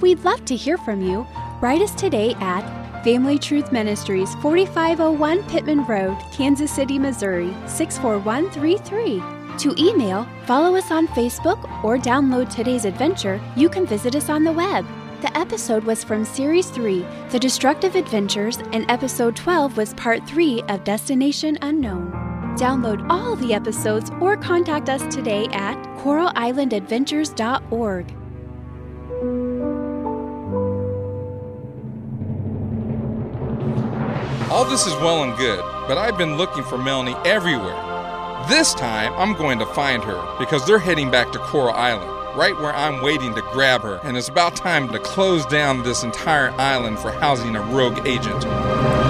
We'd 0.00 0.24
love 0.24 0.44
to 0.46 0.56
hear 0.56 0.76
from 0.76 1.02
you. 1.02 1.24
Write 1.60 1.82
us 1.82 1.94
today 1.94 2.34
at 2.40 3.04
Family 3.04 3.38
Truth 3.38 3.70
Ministries, 3.70 4.34
4501 4.42 5.44
Pittman 5.44 5.84
Road, 5.84 6.18
Kansas 6.32 6.72
City, 6.72 6.98
Missouri, 6.98 7.54
64133. 7.68 9.22
To 9.58 9.74
email, 9.78 10.26
follow 10.46 10.74
us 10.74 10.90
on 10.90 11.06
Facebook, 11.06 11.62
or 11.84 11.96
download 11.96 12.52
today's 12.52 12.86
adventure, 12.86 13.40
you 13.56 13.68
can 13.68 13.86
visit 13.86 14.16
us 14.16 14.28
on 14.28 14.42
the 14.42 14.50
web. 14.50 14.84
The 15.20 15.36
episode 15.36 15.84
was 15.84 16.02
from 16.02 16.24
Series 16.24 16.70
3, 16.70 17.04
The 17.28 17.38
Destructive 17.38 17.94
Adventures, 17.94 18.56
and 18.72 18.90
Episode 18.90 19.36
12 19.36 19.76
was 19.76 19.92
Part 19.92 20.26
3 20.26 20.62
of 20.70 20.82
Destination 20.82 21.58
Unknown. 21.60 22.10
Download 22.56 23.06
all 23.10 23.36
the 23.36 23.52
episodes 23.52 24.10
or 24.18 24.38
contact 24.38 24.88
us 24.88 25.02
today 25.14 25.44
at 25.52 25.76
coralislandadventures.org. 25.98 28.10
All 34.50 34.64
this 34.64 34.86
is 34.86 34.94
well 34.94 35.22
and 35.22 35.36
good, 35.36 35.60
but 35.86 35.98
I've 35.98 36.16
been 36.16 36.38
looking 36.38 36.64
for 36.64 36.78
Melanie 36.78 37.16
everywhere. 37.26 37.76
This 38.48 38.72
time, 38.72 39.12
I'm 39.16 39.34
going 39.34 39.58
to 39.58 39.66
find 39.66 40.02
her 40.02 40.18
because 40.38 40.66
they're 40.66 40.78
heading 40.78 41.10
back 41.10 41.30
to 41.32 41.38
Coral 41.38 41.74
Island, 41.74 42.08
right 42.40 42.58
where 42.58 42.74
I'm 42.74 43.02
waiting 43.02 43.34
to 43.34 43.42
grab 43.52 43.82
her, 43.82 44.00
and 44.02 44.16
it's 44.16 44.30
about 44.30 44.56
time 44.56 44.88
to 44.88 44.98
close 44.98 45.44
down 45.44 45.82
this 45.82 46.02
entire 46.02 46.50
island 46.52 46.98
for 46.98 47.12
housing 47.12 47.54
a 47.54 47.60
rogue 47.60 48.06
agent. 48.06 49.09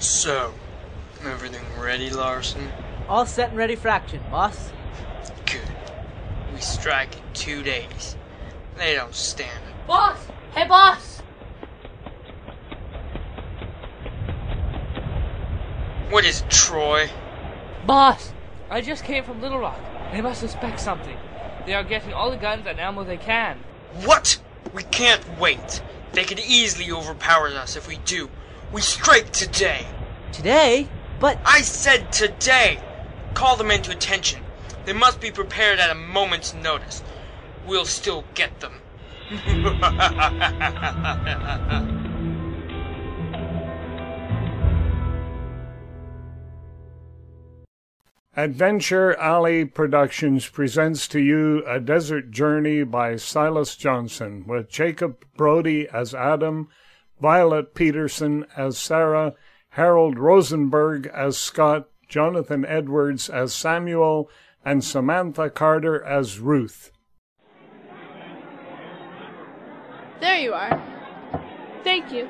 So, 0.00 0.54
everything 1.26 1.60
ready, 1.78 2.08
Larson? 2.08 2.70
All 3.06 3.26
set 3.26 3.50
and 3.50 3.58
ready 3.58 3.76
for 3.76 3.88
action, 3.88 4.22
boss. 4.30 4.72
Good. 5.44 5.60
We 6.54 6.60
strike 6.60 7.14
in 7.14 7.22
two 7.34 7.62
days. 7.62 8.16
They 8.78 8.94
don't 8.94 9.14
stand 9.14 9.62
it. 9.68 9.86
Boss! 9.86 10.16
Hey, 10.54 10.66
boss! 10.66 11.20
What 16.08 16.24
is 16.24 16.40
it, 16.40 16.50
Troy? 16.50 17.10
Boss, 17.86 18.32
I 18.70 18.80
just 18.80 19.04
came 19.04 19.22
from 19.22 19.42
Little 19.42 19.58
Rock. 19.58 19.78
They 20.12 20.22
must 20.22 20.40
suspect 20.40 20.80
something. 20.80 21.16
They 21.66 21.74
are 21.74 21.84
getting 21.84 22.14
all 22.14 22.30
the 22.30 22.38
guns 22.38 22.66
and 22.66 22.80
ammo 22.80 23.04
they 23.04 23.18
can. 23.18 23.58
What? 24.06 24.40
We 24.72 24.82
can't 24.82 25.38
wait. 25.38 25.82
They 26.12 26.24
could 26.24 26.40
easily 26.40 26.90
overpower 26.90 27.48
us 27.48 27.76
if 27.76 27.86
we 27.86 27.98
do. 27.98 28.30
We 28.72 28.80
strike 28.80 29.32
today. 29.32 29.86
Today? 30.32 30.88
But. 31.18 31.38
I 31.44 31.62
said 31.62 32.12
today! 32.12 32.78
Call 33.34 33.56
the 33.56 33.64
men 33.64 33.82
to 33.82 33.90
attention. 33.90 34.40
They 34.84 34.92
must 34.92 35.20
be 35.20 35.30
prepared 35.30 35.80
at 35.80 35.90
a 35.90 35.94
moment's 35.94 36.54
notice. 36.54 37.02
We'll 37.66 37.84
still 37.84 38.24
get 38.34 38.60
them. 38.60 38.74
Adventure 48.36 49.16
Alley 49.16 49.64
Productions 49.64 50.48
presents 50.48 51.08
to 51.08 51.20
you 51.20 51.64
A 51.66 51.80
Desert 51.80 52.30
Journey 52.30 52.84
by 52.84 53.16
Silas 53.16 53.76
Johnson 53.76 54.44
with 54.46 54.70
Jacob 54.70 55.24
Brody 55.36 55.88
as 55.92 56.14
Adam, 56.14 56.68
Violet 57.20 57.74
Peterson 57.74 58.46
as 58.56 58.78
Sarah, 58.78 59.34
Harold 59.70 60.18
Rosenberg 60.18 61.06
as 61.14 61.36
Scott, 61.36 61.88
Jonathan 62.08 62.64
Edwards 62.64 63.28
as 63.28 63.52
Samuel, 63.52 64.30
and 64.64 64.82
Samantha 64.82 65.50
Carter 65.50 66.02
as 66.02 66.38
Ruth. 66.38 66.90
There 70.20 70.38
you 70.38 70.52
are. 70.52 70.82
Thank 71.84 72.12
you. 72.12 72.28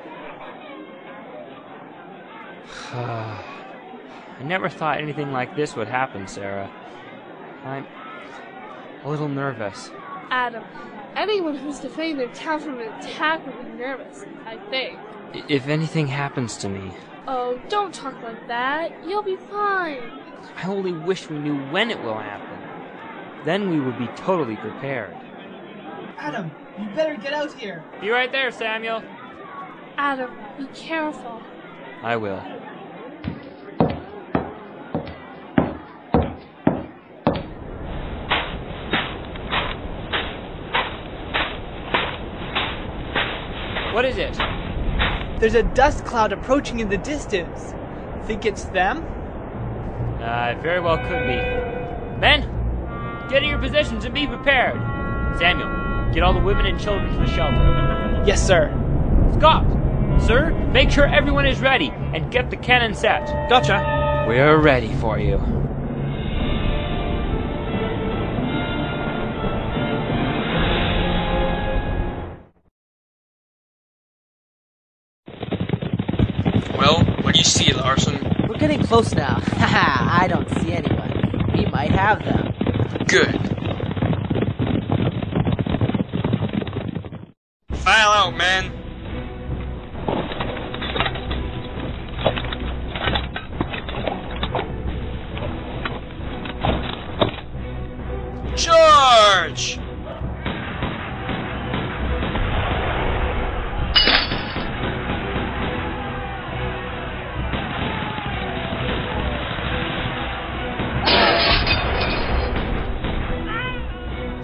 I 2.92 4.42
never 4.42 4.68
thought 4.68 4.98
anything 4.98 5.33
like 5.33 5.57
this 5.57 5.76
would 5.76 5.88
happen, 5.88 6.26
Sarah. 6.26 6.70
I'm 7.64 7.87
a 9.05 9.11
little 9.11 9.29
nervous. 9.29 9.90
Adam, 10.31 10.64
anyone 11.16 11.57
who's 11.57 11.79
defending 11.81 12.16
their 12.18 12.33
town 12.35 12.61
from 12.61 12.81
an 12.81 12.92
attack 12.92 13.44
would 13.46 13.57
be 13.64 13.79
nervous, 13.79 14.25
I 14.46 14.57
think. 14.70 14.99
If 15.49 15.68
anything 15.68 16.07
happens 16.07 16.57
to 16.59 16.68
me, 16.68 16.92
Oh, 17.29 17.61
don't 17.68 17.94
talk 17.94 18.20
like 18.23 18.49
that. 18.49 19.07
You'll 19.07 19.23
be 19.23 19.37
fine. 19.37 20.01
I 20.57 20.66
only 20.66 20.92
wish 20.92 21.29
we 21.31 21.38
knew 21.38 21.57
when 21.70 21.90
it 21.90 22.03
will 22.03 22.18
happen. 22.18 23.44
Then 23.44 23.70
we 23.70 23.79
would 23.79 23.99
be 23.99 24.09
totally 24.16 24.57
prepared. 24.57 25.14
Adam, 26.18 26.51
you 26.79 26.88
better 26.94 27.16
get 27.16 27.33
out 27.33 27.53
here. 27.53 27.85
Be 28.01 28.11
right 28.11 28.33
there, 28.33 28.51
Samuel. 28.51 29.03
Adam, 29.96 30.31
be 30.59 30.66
careful. 30.75 31.40
I 32.03 32.16
will. 32.16 32.42
What 44.01 44.09
is 44.09 44.17
it? 44.17 44.35
There's 45.41 45.55
a 45.55 45.63
dust 45.63 46.07
cloud 46.07 46.33
approaching 46.33 46.81
in 46.81 46.89
the 46.89 46.97
distance. 46.97 47.75
Think 48.27 48.47
it's 48.47 48.65
them? 48.65 49.05
Uh, 50.23 50.55
it 50.57 50.63
very 50.63 50.81
well 50.81 50.97
could 50.97 51.27
be. 51.27 51.37
Men, 52.19 53.29
get 53.29 53.43
in 53.43 53.51
your 53.51 53.59
positions 53.59 54.07
and 54.07 54.15
be 54.15 54.27
prepared. 54.27 54.77
Samuel, 55.39 56.15
get 56.15 56.23
all 56.23 56.33
the 56.33 56.41
women 56.41 56.65
and 56.65 56.81
children 56.81 57.13
to 57.13 57.19
the 57.19 57.27
shelter. 57.27 58.25
Yes, 58.27 58.43
sir. 58.43 58.71
Scott, 59.35 59.67
sir, 60.27 60.49
make 60.73 60.91
sure 60.91 61.05
everyone 61.05 61.45
is 61.45 61.61
ready 61.61 61.91
and 61.91 62.33
get 62.33 62.49
the 62.49 62.57
cannon 62.57 62.95
set. 62.95 63.27
Gotcha. 63.51 64.25
We're 64.27 64.57
ready 64.57 64.95
for 64.95 65.19
you. 65.19 65.60
Close 78.90 79.14
now. 79.14 79.38
Haha, 79.38 80.24
I 80.24 80.26
don't 80.26 80.50
see 80.59 80.72
anyone. 80.72 81.53
We 81.57 81.64
might 81.66 81.92
have 81.92 82.24
them. 82.24 82.53
Good. 83.07 83.40
File 87.72 88.11
out, 88.11 88.37
man. 88.37 88.72
Charge! 98.57 99.79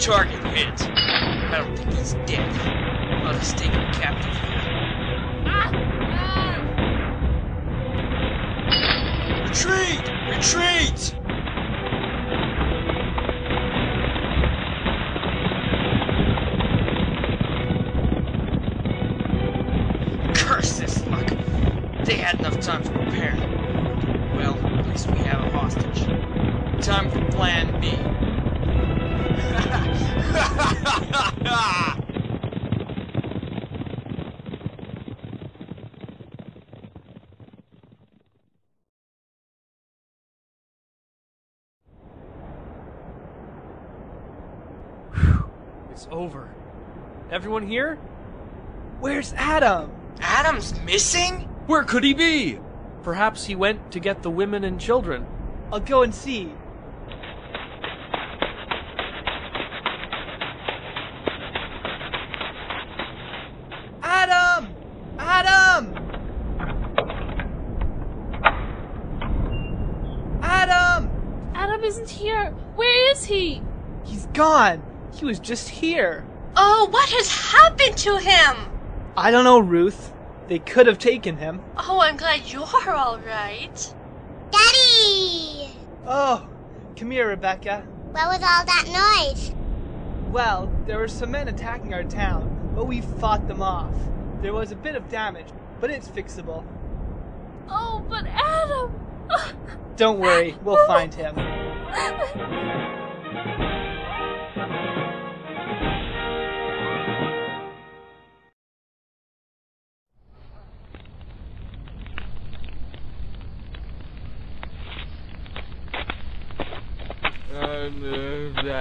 Target 0.06 0.44
hit. 0.54 0.88
I 0.88 1.58
don't 1.58 1.76
think 1.76 1.92
he's 1.92 2.12
dead. 2.26 2.48
I'll 3.24 3.32
just 3.32 3.58
take 3.58 3.72
him 3.72 3.92
captive 3.92 4.36
here. 4.38 4.62
Retreat! 9.42 10.08
Retreat! 10.30 11.12
Curse 20.36 20.78
this 20.78 21.04
luck. 21.08 21.26
They 22.04 22.14
had 22.14 22.38
enough 22.38 22.60
time 22.60 22.84
to 22.84 22.90
prepare. 22.92 23.34
Well, 24.36 24.56
at 24.78 24.86
least 24.86 25.10
we 25.10 25.18
have 25.24 25.40
a 25.40 25.50
hostage. 25.50 26.04
Time 26.80 27.10
for 27.10 27.24
plan 27.32 27.80
B. 27.80 28.15
Everyone 47.46 47.68
here? 47.68 47.94
Where's 48.98 49.32
Adam? 49.34 49.92
Adam's 50.18 50.74
missing? 50.80 51.42
Where 51.68 51.84
could 51.84 52.02
he 52.02 52.12
be? 52.12 52.58
Perhaps 53.04 53.44
he 53.44 53.54
went 53.54 53.92
to 53.92 54.00
get 54.00 54.24
the 54.24 54.30
women 54.30 54.64
and 54.64 54.80
children. 54.80 55.24
I'll 55.72 55.78
go 55.78 56.02
and 56.02 56.12
see. 56.12 56.52
Adam! 64.02 64.74
Adam! 65.16 65.94
Adam! 70.42 71.52
Adam 71.54 71.84
isn't 71.84 72.10
here. 72.10 72.50
Where 72.74 73.12
is 73.12 73.24
he? 73.24 73.62
He's 74.04 74.26
gone. 74.32 74.82
He 75.14 75.24
was 75.24 75.38
just 75.38 75.68
here. 75.68 76.26
Oh, 76.56 76.88
what 76.90 77.08
has 77.10 77.52
happened 77.52 77.96
to 77.98 78.18
him? 78.18 78.56
I 79.16 79.30
don't 79.30 79.44
know, 79.44 79.58
Ruth. 79.58 80.12
They 80.48 80.58
could 80.58 80.86
have 80.86 80.98
taken 80.98 81.36
him. 81.36 81.60
Oh, 81.76 82.00
I'm 82.00 82.16
glad 82.16 82.46
you're 82.46 82.64
all 82.64 83.18
right. 83.18 83.94
Daddy! 84.50 85.76
Oh, 86.06 86.48
come 86.96 87.10
here, 87.10 87.28
Rebecca. 87.28 87.82
What 88.12 88.28
was 88.28 88.42
all 88.42 88.64
that 88.64 89.24
noise? 89.26 89.52
Well, 90.30 90.72
there 90.86 90.98
were 90.98 91.08
some 91.08 91.32
men 91.32 91.48
attacking 91.48 91.92
our 91.92 92.04
town, 92.04 92.72
but 92.74 92.86
we 92.86 93.00
fought 93.00 93.48
them 93.48 93.60
off. 93.60 93.94
There 94.40 94.54
was 94.54 94.72
a 94.72 94.76
bit 94.76 94.94
of 94.94 95.08
damage, 95.08 95.48
but 95.80 95.90
it's 95.90 96.08
fixable. 96.08 96.64
Oh, 97.68 98.04
but 98.08 98.24
Adam! 98.26 98.94
Don't 99.96 100.20
worry, 100.20 100.56
we'll 100.62 100.86
find 100.86 101.12
him. 101.12 101.34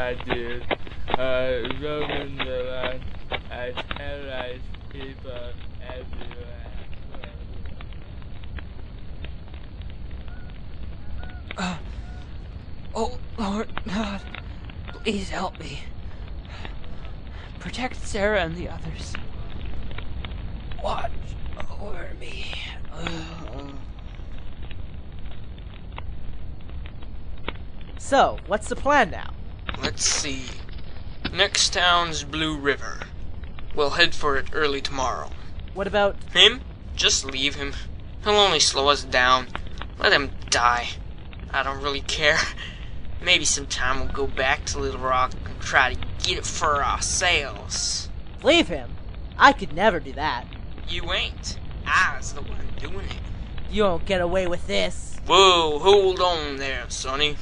I'm 0.06 0.18
that 0.18 0.26
dude. 0.26 0.64
Uh, 1.18 1.68
roaming 1.82 2.38
the 2.38 2.64
land. 2.70 3.02
I 3.50 3.72
terrorize 3.98 4.60
people 4.90 5.32
everywhere. 5.82 6.68
Uh, 11.58 11.78
oh, 12.94 13.18
Lord 13.40 13.68
God, 13.88 14.22
please 14.94 15.30
help 15.30 15.60
me. 15.60 15.80
Protect 17.60 17.96
Sarah 17.96 18.42
and 18.42 18.56
the 18.56 18.70
others. 18.70 19.16
Watch 20.84 21.12
over 21.82 22.12
me. 22.20 22.54
So, 27.98 28.38
what's 28.46 28.70
the 28.70 28.76
plan 28.76 29.10
now? 29.10 29.32
Let's 29.82 30.06
see. 30.06 30.46
Next 31.34 31.74
town's 31.74 32.24
Blue 32.24 32.58
River. 32.58 33.00
We'll 33.76 33.92
head 33.92 34.16
for 34.16 34.38
it 34.38 34.50
early 34.54 34.82
tomorrow. 34.82 35.32
What 35.74 35.88
about. 35.88 36.16
Him? 36.34 36.62
Just 36.96 37.26
leave 37.26 37.56
him. 37.56 37.74
He'll 38.24 38.34
only 38.34 38.60
slow 38.60 38.88
us 38.88 39.04
down. 39.04 39.48
Let 40.00 40.14
him 40.14 40.32
die. 40.50 40.88
I 41.52 41.64
don't 41.64 41.84
really 41.84 42.02
care. 42.02 42.40
Maybe 43.22 43.46
sometime 43.46 44.00
we'll 44.00 44.10
go 44.10 44.28
back 44.28 44.66
to 44.68 44.80
Little 44.80 45.02
Rock 45.02 45.34
and 45.46 45.60
try 45.60 45.94
to 45.94 46.00
get 46.24 46.38
it 46.38 46.46
for 46.46 46.84
ourselves. 46.84 48.10
Leave 48.44 48.68
him? 48.68 48.92
I 49.38 49.52
could 49.52 49.74
never 49.74 50.00
do 50.00 50.14
that. 50.14 50.46
You 50.88 51.12
ain't. 51.12 51.60
I 51.86 52.16
was 52.18 52.34
the 52.34 52.42
one 52.42 52.70
doing 52.80 53.06
it. 53.06 53.20
You 53.72 53.84
won't 53.84 54.06
get 54.06 54.22
away 54.22 54.48
with 54.48 54.68
this. 54.68 55.20
Whoa, 55.26 55.80
hold 55.80 56.20
on 56.20 56.58
there, 56.58 56.86
Sonny. 56.88 57.36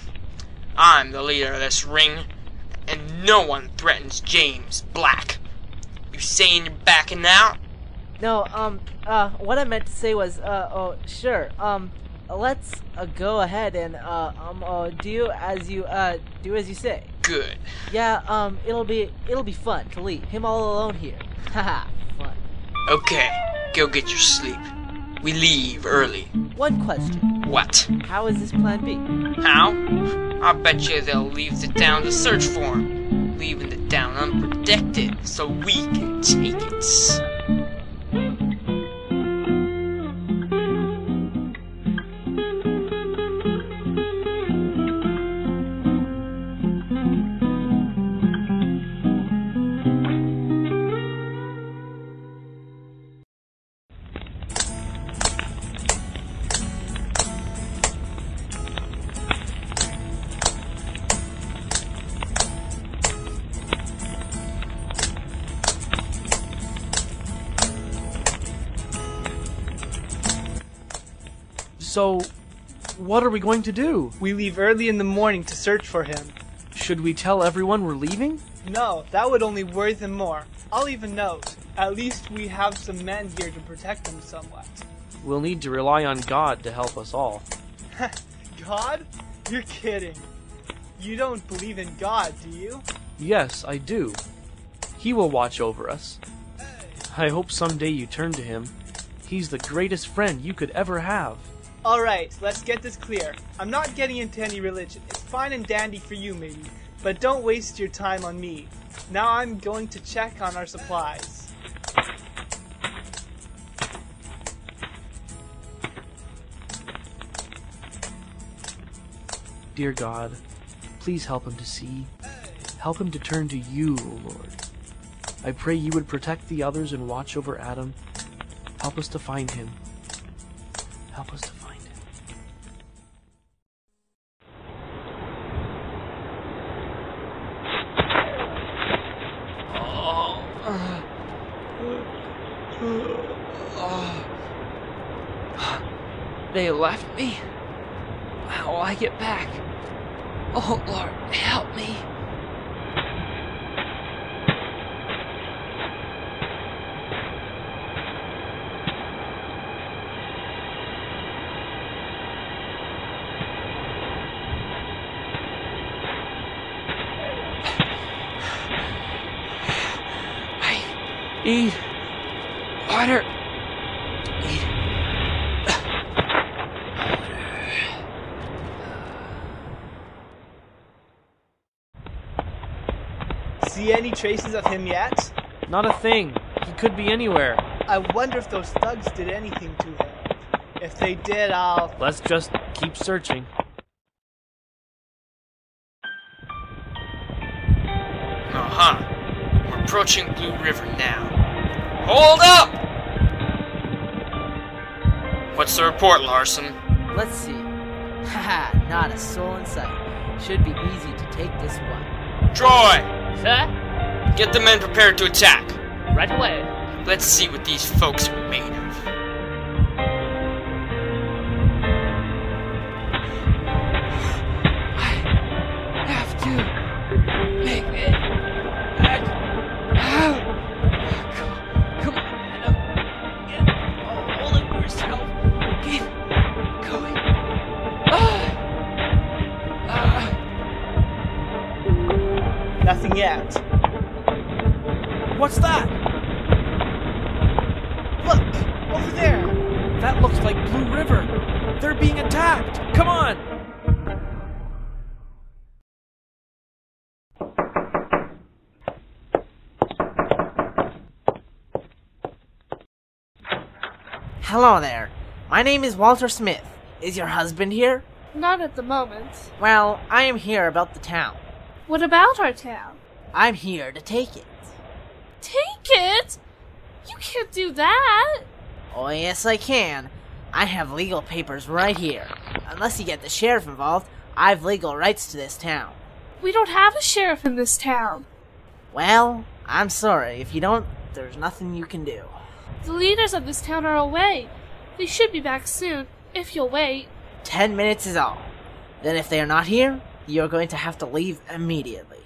I'm 0.76 1.12
the 1.12 1.22
leader 1.22 1.54
of 1.54 1.60
this 1.60 1.86
ring, 1.86 2.26
and 2.88 3.24
no 3.24 3.46
one 3.46 3.70
threatens 3.78 4.20
James 4.20 4.84
Black. 4.94 5.38
You 6.12 6.20
saying 6.20 6.66
you're 6.66 6.76
backing 6.86 7.26
out? 7.26 7.58
No, 8.22 8.46
um, 8.54 8.80
uh, 9.06 9.30
what 9.32 9.58
I 9.58 9.66
meant 9.66 9.86
to 9.86 9.92
say 9.92 10.14
was, 10.16 10.40
uh, 10.40 10.70
oh, 10.72 10.96
sure, 11.06 11.50
um, 11.60 11.92
let's 12.30 12.72
uh, 12.98 13.06
go 13.06 13.42
ahead 13.42 13.76
and, 13.76 13.96
uh, 13.96 14.32
um, 14.40 14.64
uh, 14.64 14.90
do 14.90 15.30
as 15.32 15.70
you, 15.70 15.86
uh, 15.86 16.18
do 16.42 16.56
as 16.56 16.70
you 16.70 16.76
say. 16.76 17.04
Good. 17.22 17.58
Yeah, 17.92 18.22
um, 18.28 18.60
it'll 18.66 18.84
be, 18.84 19.12
it'll 19.28 19.44
be 19.44 19.54
fun 19.54 19.90
to 19.90 20.02
leave 20.02 20.24
him 20.26 20.46
all 20.46 20.74
alone 20.74 20.96
here. 20.96 21.18
Haha, 21.52 21.88
fun. 22.18 22.36
Okay, 22.90 23.30
go 23.74 23.88
get 23.88 24.10
your 24.10 24.20
sleep. 24.20 24.60
We 25.24 25.32
leave 25.32 25.86
early. 25.86 26.24
One 26.58 26.84
question. 26.84 27.44
What? 27.50 27.88
How 28.04 28.28
is 28.28 28.42
this 28.42 28.52
plan 28.52 28.84
B? 28.84 29.42
How? 29.42 29.72
I 30.42 30.52
bet 30.52 30.90
you 30.90 31.00
they'll 31.00 31.24
leave 31.30 31.62
the 31.62 31.68
town 31.68 32.04
to 32.04 32.12
search 32.12 32.44
for 32.44 32.60
him, 32.60 33.38
leaving 33.38 33.70
the 33.70 33.88
town 33.88 34.18
unprotected 34.18 35.26
so 35.26 35.48
we 35.48 35.72
can 35.72 36.22
take 36.22 36.56
it. 36.56 37.33
What 73.14 73.24
are 73.24 73.30
we 73.30 73.40
going 73.40 73.62
to 73.62 73.72
do? 73.72 74.10
We 74.20 74.34
leave 74.34 74.58
early 74.58 74.90
in 74.90 74.98
the 74.98 75.04
morning 75.04 75.44
to 75.44 75.56
search 75.56 75.88
for 75.88 76.04
him. 76.04 76.26
Should 76.74 77.00
we 77.00 77.14
tell 77.14 77.44
everyone 77.44 77.84
we're 77.84 77.94
leaving? 77.94 78.42
No, 78.68 79.04
that 79.12 79.30
would 79.30 79.44
only 79.44 79.64
worry 79.64 79.94
them 79.94 80.14
more. 80.14 80.46
I'll 80.72 80.90
even 80.90 81.14
note. 81.14 81.56
At 81.78 81.94
least 81.94 82.32
we 82.32 82.48
have 82.48 82.76
some 82.76 83.06
men 83.06 83.30
here 83.38 83.52
to 83.52 83.60
protect 83.60 84.06
them 84.06 84.20
somewhat. 84.20 84.66
We'll 85.24 85.42
need 85.42 85.62
to 85.62 85.70
rely 85.70 86.06
on 86.06 86.22
God 86.22 86.64
to 86.64 86.72
help 86.72 86.98
us 86.98 87.14
all. 87.14 87.44
God? 88.66 89.06
You're 89.48 89.62
kidding. 89.62 90.16
You 91.00 91.16
don't 91.16 91.48
believe 91.48 91.78
in 91.78 91.96
God, 91.98 92.34
do 92.42 92.50
you? 92.50 92.82
Yes, 93.20 93.64
I 93.64 93.78
do. 93.78 94.12
He 94.98 95.14
will 95.14 95.30
watch 95.30 95.62
over 95.62 95.88
us. 95.88 96.18
I 97.16 97.30
hope 97.30 97.52
someday 97.52 97.90
you 97.90 98.08
turn 98.08 98.32
to 98.32 98.42
him. 98.42 98.70
He's 99.28 99.50
the 99.50 99.60
greatest 99.60 100.08
friend 100.08 100.42
you 100.42 100.56
could 100.56 100.72
ever 100.72 101.02
have. 101.02 101.38
Alright, 101.86 102.38
let's 102.40 102.62
get 102.62 102.82
this 102.82 102.96
clear. 102.96 103.36
I'm 103.60 103.70
not 103.70 103.94
getting 103.94 104.18
into 104.18 104.42
any 104.42 104.62
religion. 104.62 105.02
It's 105.10 105.20
fine 105.22 105.52
and 105.52 105.68
dandy 105.68 105.98
for 105.98 106.14
you, 106.14 106.34
maybe. 106.34 106.64
But 107.04 107.20
don't 107.20 107.44
waste 107.44 107.78
your 107.78 107.90
time 107.90 108.24
on 108.24 108.40
me. 108.40 108.70
Now 109.12 109.30
I'm 109.30 109.58
going 109.58 109.90
to 109.90 110.00
check 110.00 110.42
on 110.42 110.56
our 110.56 110.66
supplies. 110.66 111.52
Dear 119.76 119.92
God, 119.92 120.32
please 121.00 121.26
help 121.26 121.46
him 121.46 121.56
to 121.56 121.66
see. 121.66 122.06
Help 122.78 123.02
him 123.02 123.12
to 123.12 123.20
turn 123.20 123.50
to 123.50 123.58
you, 123.58 123.98
O 124.00 124.20
Lord. 124.24 124.56
I 125.44 125.52
pray 125.52 125.76
you 125.76 125.92
would 125.92 126.08
protect 126.08 126.48
the 126.48 126.64
others 126.64 126.94
and 126.94 127.10
watch 127.10 127.36
over 127.36 127.60
Adam. 127.60 127.94
Help 128.80 128.98
us 128.98 129.10
to 129.10 129.20
find 129.20 129.52
him. 129.52 129.70
Help 131.12 131.34
us 131.34 131.42
to 131.42 131.48
find 131.52 131.60
him. 131.60 131.74
They 146.54 146.70
left 146.84 147.18
me? 147.18 147.38
How 148.50 148.74
will 148.74 148.82
I 148.82 148.94
get 148.96 149.18
back? 149.18 149.48
Oh, 150.54 150.84
Lord, 150.86 151.12
help 151.34 151.74
me. 151.78 151.96
I 170.62 170.84
need 171.46 171.74
water. 172.90 173.43
See 183.84 183.92
any 183.92 184.12
traces 184.12 184.54
of 184.54 184.66
him 184.68 184.88
yet? 184.88 185.34
Not 185.68 185.86
a 185.86 185.92
thing. 185.92 186.34
He 186.66 186.72
could 186.74 186.96
be 186.96 187.12
anywhere. 187.12 187.58
I 187.86 187.98
wonder 187.98 188.38
if 188.38 188.50
those 188.50 188.70
thugs 188.70 189.12
did 189.12 189.28
anything 189.28 189.76
to 189.80 189.88
him. 189.88 190.10
If 190.82 190.98
they 190.98 191.16
did, 191.16 191.52
I'll. 191.52 191.94
Let's 192.00 192.22
just 192.22 192.52
keep 192.76 192.96
searching. 192.96 193.46
Aha! 198.54 199.04
huh? 199.04 199.70
We're 199.70 199.84
approaching 199.84 200.32
Blue 200.32 200.56
River 200.64 200.86
now. 200.98 201.28
Hold 202.06 202.40
up! 202.42 202.70
What's 205.58 205.76
the 205.76 205.84
report, 205.84 206.22
Larson? 206.22 206.74
Let's 207.18 207.36
see. 207.36 207.52
Haha, 208.32 208.88
not 208.88 209.12
a 209.12 209.18
soul 209.18 209.58
in 209.58 209.66
sight. 209.66 210.42
Should 210.42 210.64
be 210.64 210.72
easy 210.72 211.12
to 211.12 211.28
take 211.34 211.52
this 211.60 211.78
one. 211.80 212.54
Troy! 212.56 213.23
Sir? 213.44 214.34
Get 214.38 214.54
the 214.54 214.62
men 214.62 214.80
prepared 214.80 215.18
to 215.18 215.26
attack. 215.26 215.70
Right 216.16 216.32
away. 216.32 216.64
Let's 217.06 217.26
see 217.26 217.50
what 217.50 217.66
these 217.66 217.86
folks 217.86 218.30
are 218.30 218.50
made 218.50 218.73
Hello 264.54 264.80
there. 264.80 265.10
My 265.50 265.64
name 265.64 265.84
is 265.84 265.96
Walter 265.96 266.30
Smith. 266.30 266.64
Is 267.02 267.18
your 267.18 267.26
husband 267.26 267.74
here? 267.74 268.04
Not 268.36 268.62
at 268.62 268.76
the 268.76 268.84
moment. 268.84 269.32
Well, 269.60 270.00
I 270.12 270.26
am 270.26 270.38
here 270.38 270.68
about 270.68 270.94
the 270.94 271.00
town. 271.00 271.38
What 271.88 272.04
about 272.04 272.40
our 272.40 272.54
town? 272.54 272.98
I'm 273.34 273.56
here 273.56 273.92
to 273.92 274.00
take 274.00 274.38
it. 274.38 274.46
Take 275.42 275.88
it? 275.90 276.38
You 277.10 277.16
can't 277.20 277.52
do 277.52 277.72
that. 277.72 278.44
Oh, 278.96 279.10
yes, 279.10 279.44
I 279.44 279.58
can. 279.58 280.12
I 280.54 280.66
have 280.66 280.92
legal 280.92 281.24
papers 281.24 281.68
right 281.68 281.98
here. 281.98 282.28
Unless 282.68 283.00
you 283.00 283.08
get 283.08 283.24
the 283.24 283.30
sheriff 283.30 283.66
involved, 283.66 284.08
I've 284.38 284.64
legal 284.64 284.96
rights 284.96 285.32
to 285.32 285.38
this 285.38 285.58
town. 285.58 285.96
We 286.44 286.52
don't 286.52 286.70
have 286.70 286.96
a 286.96 287.02
sheriff 287.02 287.44
in 287.44 287.56
this 287.56 287.76
town. 287.76 288.28
Well, 288.94 289.46
I'm 289.66 289.90
sorry. 289.90 290.42
If 290.42 290.54
you 290.54 290.62
don't, 290.62 290.86
there's 291.16 291.38
nothing 291.38 291.74
you 291.74 291.86
can 291.86 292.04
do. 292.04 292.22
The 292.86 292.94
leaders 292.94 293.34
of 293.34 293.46
this 293.46 293.62
town 293.62 293.86
are 293.86 293.96
away. 293.96 294.50
They 294.98 295.06
should 295.06 295.32
be 295.32 295.40
back 295.40 295.68
soon, 295.68 296.08
if 296.34 296.56
you'll 296.56 296.70
wait. 296.70 297.08
Ten 297.44 297.76
minutes 297.76 298.06
is 298.06 298.16
all. 298.16 298.38
Then, 299.02 299.16
if 299.16 299.30
they 299.30 299.40
are 299.42 299.46
not 299.46 299.68
here, 299.68 300.02
you're 300.28 300.48
going 300.48 300.68
to 300.70 300.78
have 300.78 300.98
to 301.00 301.06
leave 301.06 301.42
immediately. 301.50 302.20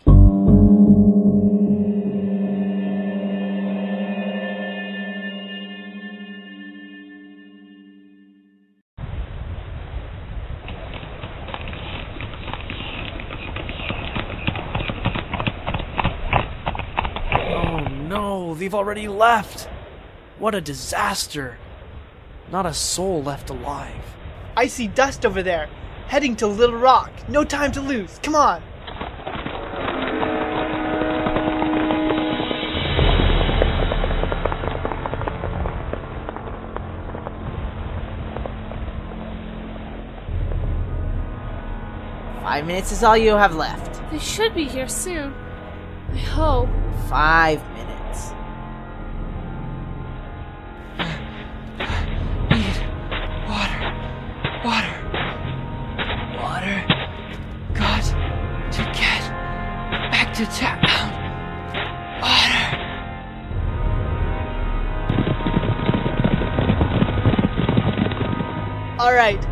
Oh 17.50 17.80
no, 18.08 18.56
they've 18.56 18.76
already 18.76 19.08
left. 19.08 19.70
What 20.40 20.54
a 20.54 20.62
disaster. 20.62 21.58
Not 22.52 22.68
a 22.68 22.74
soul 22.74 23.24
left 23.24 23.50
alive. 23.50 24.04
I 24.56 24.68
see 24.68 24.88
dust 24.88 25.26
over 25.26 25.42
there, 25.42 25.68
heading 26.08 26.36
to 26.36 26.46
Little 26.46 26.78
Rock. 26.78 27.12
No 27.28 27.44
time 27.44 27.72
to 27.72 27.82
lose. 27.82 28.20
Come 28.22 28.36
on. 28.36 28.62
Five 42.44 42.66
minutes 42.68 42.92
is 42.92 43.04
all 43.04 43.18
you 43.18 43.32
have 43.32 43.56
left. 43.56 44.00
They 44.12 44.20
should 44.20 44.54
be 44.54 44.66
here 44.66 44.88
soon. 44.88 45.34
I 46.14 46.18
hope. 46.18 46.70
Five 47.10 47.62
minutes. 47.74 47.97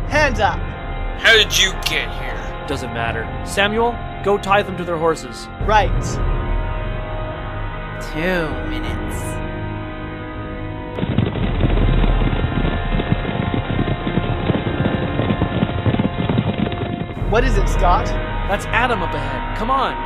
Hands 0.08 0.40
up. 0.40 0.58
How 1.20 1.32
did 1.32 1.56
you 1.58 1.72
get 1.88 2.10
here? 2.20 2.66
Doesn't 2.68 2.92
matter. 2.92 3.26
Samuel, 3.46 3.92
go 4.24 4.38
tie 4.38 4.62
them 4.62 4.76
to 4.76 4.84
their 4.84 4.98
horses. 4.98 5.46
Right. 5.62 5.90
Two 8.12 8.48
minutes. 8.68 9.16
What 17.30 17.44
is 17.44 17.56
it, 17.56 17.68
Scott? 17.68 18.06
That's 18.48 18.66
Adam 18.66 19.02
up 19.02 19.12
ahead. 19.12 19.58
Come 19.58 19.70
on. 19.70 20.05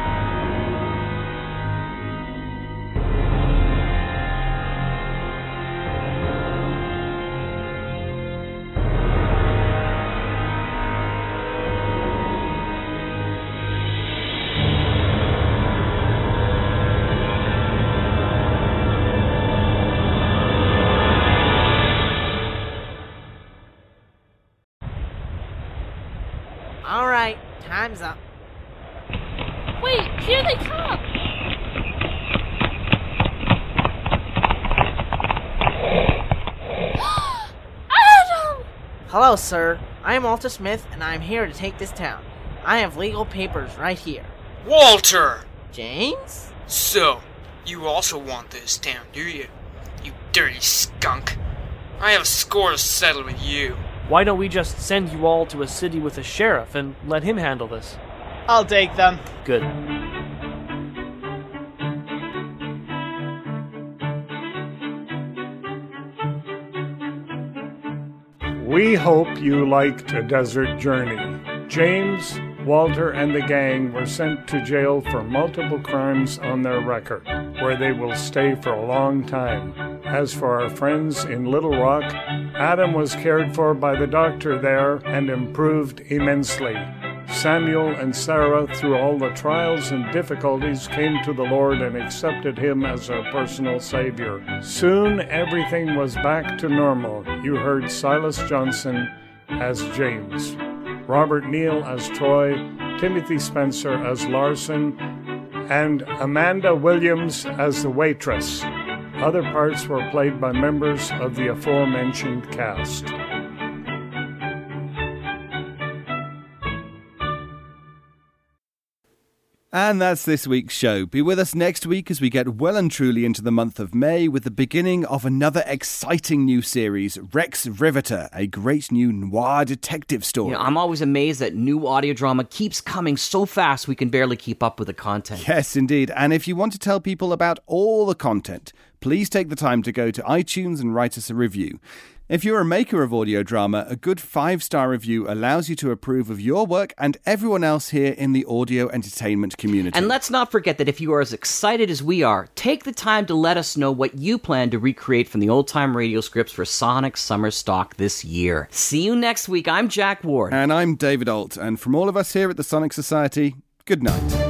Hello, 39.30 39.36
sir. 39.36 39.78
I 40.02 40.14
am 40.14 40.24
Walter 40.24 40.48
Smith, 40.48 40.84
and 40.90 41.04
I 41.04 41.14
am 41.14 41.20
here 41.20 41.46
to 41.46 41.52
take 41.52 41.78
this 41.78 41.92
town. 41.92 42.20
I 42.64 42.78
have 42.78 42.96
legal 42.96 43.24
papers 43.24 43.78
right 43.78 43.96
here. 43.96 44.24
Walter! 44.66 45.42
James? 45.70 46.52
So, 46.66 47.20
you 47.64 47.86
also 47.86 48.18
want 48.18 48.50
this 48.50 48.76
town, 48.76 49.06
do 49.12 49.22
you? 49.22 49.46
You 50.02 50.14
dirty 50.32 50.58
skunk. 50.58 51.36
I 52.00 52.10
have 52.10 52.22
a 52.22 52.24
score 52.24 52.72
to 52.72 52.78
settle 52.78 53.22
with 53.22 53.40
you. 53.40 53.76
Why 54.08 54.24
don't 54.24 54.36
we 54.36 54.48
just 54.48 54.80
send 54.80 55.12
you 55.12 55.24
all 55.26 55.46
to 55.46 55.62
a 55.62 55.68
city 55.68 56.00
with 56.00 56.18
a 56.18 56.24
sheriff 56.24 56.74
and 56.74 56.96
let 57.06 57.22
him 57.22 57.36
handle 57.36 57.68
this? 57.68 57.96
I'll 58.48 58.64
take 58.64 58.96
them. 58.96 59.20
Good. 59.44 59.62
We 68.80 68.94
hope 68.94 69.38
you 69.38 69.68
liked 69.68 70.10
A 70.12 70.22
Desert 70.22 70.78
Journey. 70.78 71.38
James, 71.68 72.40
Walter, 72.64 73.10
and 73.10 73.34
the 73.34 73.42
gang 73.42 73.92
were 73.92 74.06
sent 74.06 74.48
to 74.48 74.64
jail 74.64 75.02
for 75.02 75.22
multiple 75.22 75.80
crimes 75.80 76.38
on 76.38 76.62
their 76.62 76.80
record, 76.80 77.26
where 77.60 77.76
they 77.76 77.92
will 77.92 78.14
stay 78.14 78.54
for 78.54 78.72
a 78.72 78.86
long 78.86 79.26
time. 79.26 79.74
As 80.06 80.32
for 80.32 80.62
our 80.62 80.70
friends 80.70 81.26
in 81.26 81.44
Little 81.44 81.78
Rock, 81.78 82.10
Adam 82.54 82.94
was 82.94 83.14
cared 83.16 83.54
for 83.54 83.74
by 83.74 83.98
the 83.98 84.06
doctor 84.06 84.58
there 84.58 84.96
and 85.04 85.28
improved 85.28 86.00
immensely. 86.06 86.74
Samuel 87.30 87.94
and 87.94 88.14
Sarah, 88.14 88.66
through 88.74 88.96
all 88.96 89.18
the 89.18 89.30
trials 89.30 89.92
and 89.92 90.12
difficulties, 90.12 90.88
came 90.88 91.22
to 91.24 91.32
the 91.32 91.42
Lord 91.42 91.80
and 91.80 91.96
accepted 91.96 92.58
Him 92.58 92.84
as 92.84 93.06
their 93.06 93.22
personal 93.30 93.80
Savior. 93.80 94.42
Soon 94.62 95.20
everything 95.20 95.94
was 95.96 96.14
back 96.16 96.58
to 96.58 96.68
normal. 96.68 97.24
You 97.42 97.56
heard 97.56 97.90
Silas 97.90 98.36
Johnson 98.48 99.10
as 99.48 99.80
James, 99.96 100.56
Robert 101.06 101.46
Neal 101.46 101.82
as 101.84 102.08
Troy, 102.10 102.54
Timothy 102.98 103.38
Spencer 103.38 103.94
as 103.94 104.26
Larson, 104.26 104.98
and 105.70 106.02
Amanda 106.02 106.74
Williams 106.74 107.46
as 107.46 107.82
the 107.82 107.90
waitress. 107.90 108.62
Other 109.16 109.42
parts 109.42 109.86
were 109.86 110.10
played 110.10 110.40
by 110.40 110.52
members 110.52 111.10
of 111.12 111.36
the 111.36 111.48
aforementioned 111.48 112.50
cast. 112.50 113.06
And 119.72 120.02
that's 120.02 120.24
this 120.24 120.48
week's 120.48 120.74
show. 120.74 121.06
Be 121.06 121.22
with 121.22 121.38
us 121.38 121.54
next 121.54 121.86
week 121.86 122.10
as 122.10 122.20
we 122.20 122.28
get 122.28 122.56
well 122.56 122.76
and 122.76 122.90
truly 122.90 123.24
into 123.24 123.40
the 123.40 123.52
month 123.52 123.78
of 123.78 123.94
May 123.94 124.26
with 124.26 124.42
the 124.42 124.50
beginning 124.50 125.04
of 125.04 125.24
another 125.24 125.62
exciting 125.64 126.44
new 126.44 126.60
series, 126.60 127.16
Rex 127.32 127.68
Riveter, 127.68 128.28
a 128.32 128.48
great 128.48 128.90
new 128.90 129.12
noir 129.12 129.64
detective 129.64 130.24
story. 130.24 130.48
You 130.48 130.54
know, 130.54 130.64
I'm 130.64 130.76
always 130.76 131.00
amazed 131.00 131.38
that 131.38 131.54
new 131.54 131.86
audio 131.86 132.12
drama 132.12 132.42
keeps 132.42 132.80
coming 132.80 133.16
so 133.16 133.46
fast 133.46 133.86
we 133.86 133.94
can 133.94 134.08
barely 134.08 134.36
keep 134.36 134.60
up 134.60 134.80
with 134.80 134.88
the 134.88 134.92
content. 134.92 135.46
Yes, 135.46 135.76
indeed. 135.76 136.10
And 136.16 136.32
if 136.32 136.48
you 136.48 136.56
want 136.56 136.72
to 136.72 136.78
tell 136.80 136.98
people 136.98 137.32
about 137.32 137.60
all 137.68 138.06
the 138.06 138.16
content, 138.16 138.72
please 138.98 139.30
take 139.30 139.50
the 139.50 139.56
time 139.56 139.84
to 139.84 139.92
go 139.92 140.10
to 140.10 140.20
iTunes 140.22 140.80
and 140.80 140.96
write 140.96 141.16
us 141.16 141.30
a 141.30 141.34
review. 141.36 141.78
If 142.30 142.44
you're 142.44 142.60
a 142.60 142.64
maker 142.64 143.02
of 143.02 143.12
audio 143.12 143.42
drama, 143.42 143.84
a 143.88 143.96
good 143.96 144.20
five 144.20 144.62
star 144.62 144.88
review 144.88 145.28
allows 145.28 145.68
you 145.68 145.74
to 145.74 145.90
approve 145.90 146.30
of 146.30 146.40
your 146.40 146.64
work 146.64 146.94
and 146.96 147.16
everyone 147.26 147.64
else 147.64 147.88
here 147.88 148.12
in 148.12 148.34
the 148.34 148.44
audio 148.44 148.88
entertainment 148.90 149.58
community. 149.58 149.98
And 149.98 150.06
let's 150.06 150.30
not 150.30 150.52
forget 150.52 150.78
that 150.78 150.88
if 150.88 151.00
you 151.00 151.12
are 151.12 151.20
as 151.20 151.32
excited 151.32 151.90
as 151.90 152.04
we 152.04 152.22
are, 152.22 152.46
take 152.54 152.84
the 152.84 152.92
time 152.92 153.26
to 153.26 153.34
let 153.34 153.56
us 153.56 153.76
know 153.76 153.90
what 153.90 154.16
you 154.16 154.38
plan 154.38 154.70
to 154.70 154.78
recreate 154.78 155.26
from 155.26 155.40
the 155.40 155.48
old 155.48 155.66
time 155.66 155.96
radio 155.96 156.20
scripts 156.20 156.52
for 156.52 156.64
Sonic 156.64 157.16
Summer 157.16 157.50
Stock 157.50 157.96
this 157.96 158.24
year. 158.24 158.68
See 158.70 159.02
you 159.02 159.16
next 159.16 159.48
week. 159.48 159.66
I'm 159.66 159.88
Jack 159.88 160.22
Ward. 160.22 160.54
And 160.54 160.72
I'm 160.72 160.94
David 160.94 161.28
Ault. 161.28 161.56
And 161.56 161.80
from 161.80 161.96
all 161.96 162.08
of 162.08 162.16
us 162.16 162.32
here 162.32 162.48
at 162.48 162.56
the 162.56 162.62
Sonic 162.62 162.92
Society, 162.92 163.56
good 163.86 164.04
night. 164.04 164.49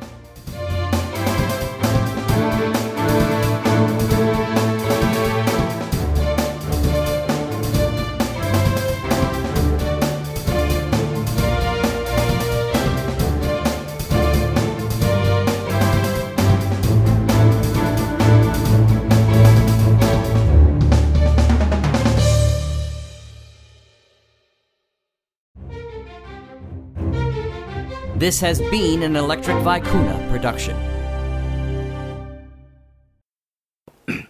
This 28.21 28.39
has 28.41 28.59
been 28.69 29.01
an 29.01 29.15
Electric 29.15 29.57
Vicuna 29.57 30.29
production. 30.29 30.75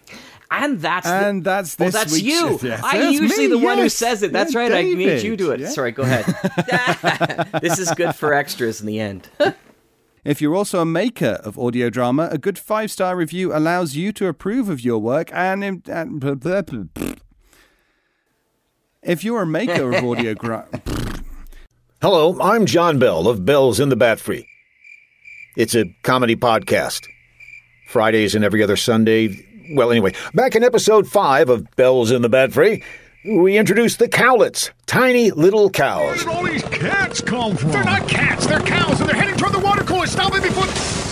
and 0.50 0.80
that's 0.80 1.06
the- 1.06 1.12
And 1.12 1.44
that's 1.44 1.76
Oh, 1.78 1.84
this 1.84 1.92
that's 1.92 2.18
you. 2.22 2.58
Yes, 2.62 2.80
I'm 2.82 3.00
that's 3.00 3.20
usually 3.20 3.48
me, 3.48 3.52
the 3.52 3.58
one 3.58 3.76
who 3.76 3.90
says 3.90 4.22
it. 4.22 4.32
That's 4.32 4.54
Yeah, 4.54 4.60
right. 4.60 4.72
I 4.72 4.82
made 4.84 4.96
David, 4.96 5.22
you 5.24 5.36
do 5.36 5.50
it. 5.50 5.60
yeah. 5.60 5.68
Sorry, 5.68 5.92
go 5.92 6.04
ahead. 6.04 6.24
this 7.60 7.78
is 7.78 7.90
good 7.90 8.14
for 8.14 8.32
extras 8.32 8.80
in 8.80 8.86
the 8.86 8.98
end. 8.98 9.28
If 10.24 10.40
you're 10.40 10.54
also 10.54 10.80
a 10.80 10.86
maker 10.86 11.38
of 11.44 11.58
audio 11.58 11.90
drama, 11.90 12.28
a 12.32 12.38
good 12.38 12.58
five 12.58 12.90
star 12.90 13.14
review 13.14 13.54
allows 13.54 13.94
you 13.94 14.10
to 14.12 14.26
approve 14.26 14.70
of 14.70 14.80
your 14.80 14.98
work 15.00 15.30
and. 15.34 15.62
and 15.62 15.82
blah, 16.18 16.34
blah, 16.34 16.62
blah, 16.62 16.84
blah. 16.94 17.12
If 19.02 19.22
you're 19.22 19.42
a 19.42 19.46
maker 19.46 19.92
of 19.94 20.02
audio 20.02 20.32
gra- 20.32 20.68
Hello, 22.02 22.36
I'm 22.40 22.66
John 22.66 22.98
Bell 22.98 23.28
of 23.28 23.44
Bells 23.44 23.78
in 23.78 23.88
the 23.88 23.94
Bat 23.94 24.18
Free. 24.18 24.44
It's 25.56 25.76
a 25.76 25.84
comedy 26.02 26.34
podcast. 26.34 27.06
Fridays 27.86 28.34
and 28.34 28.44
every 28.44 28.60
other 28.60 28.74
Sunday. 28.74 29.46
Well, 29.76 29.92
anyway, 29.92 30.12
back 30.34 30.56
in 30.56 30.64
episode 30.64 31.06
5 31.06 31.48
of 31.48 31.76
Bells 31.76 32.10
in 32.10 32.22
the 32.22 32.28
Bat 32.28 32.54
Free, 32.54 32.82
we 33.24 33.56
introduced 33.56 34.00
the 34.00 34.08
cowlets, 34.08 34.72
tiny 34.86 35.30
little 35.30 35.70
cows. 35.70 36.02
Where 36.02 36.16
did 36.16 36.26
all 36.26 36.42
these 36.42 36.64
cats 36.64 37.20
come 37.20 37.54
from? 37.56 37.70
They're 37.70 37.84
not 37.84 38.08
cats, 38.08 38.48
they're 38.48 38.58
cows, 38.58 39.00
and 39.00 39.08
they're 39.08 39.14
heading 39.14 39.36
toward 39.36 39.52
the 39.52 39.60
water 39.60 39.84
cooler. 39.84 40.08
Stop 40.08 40.34
it 40.34 40.42
before. 40.42 41.11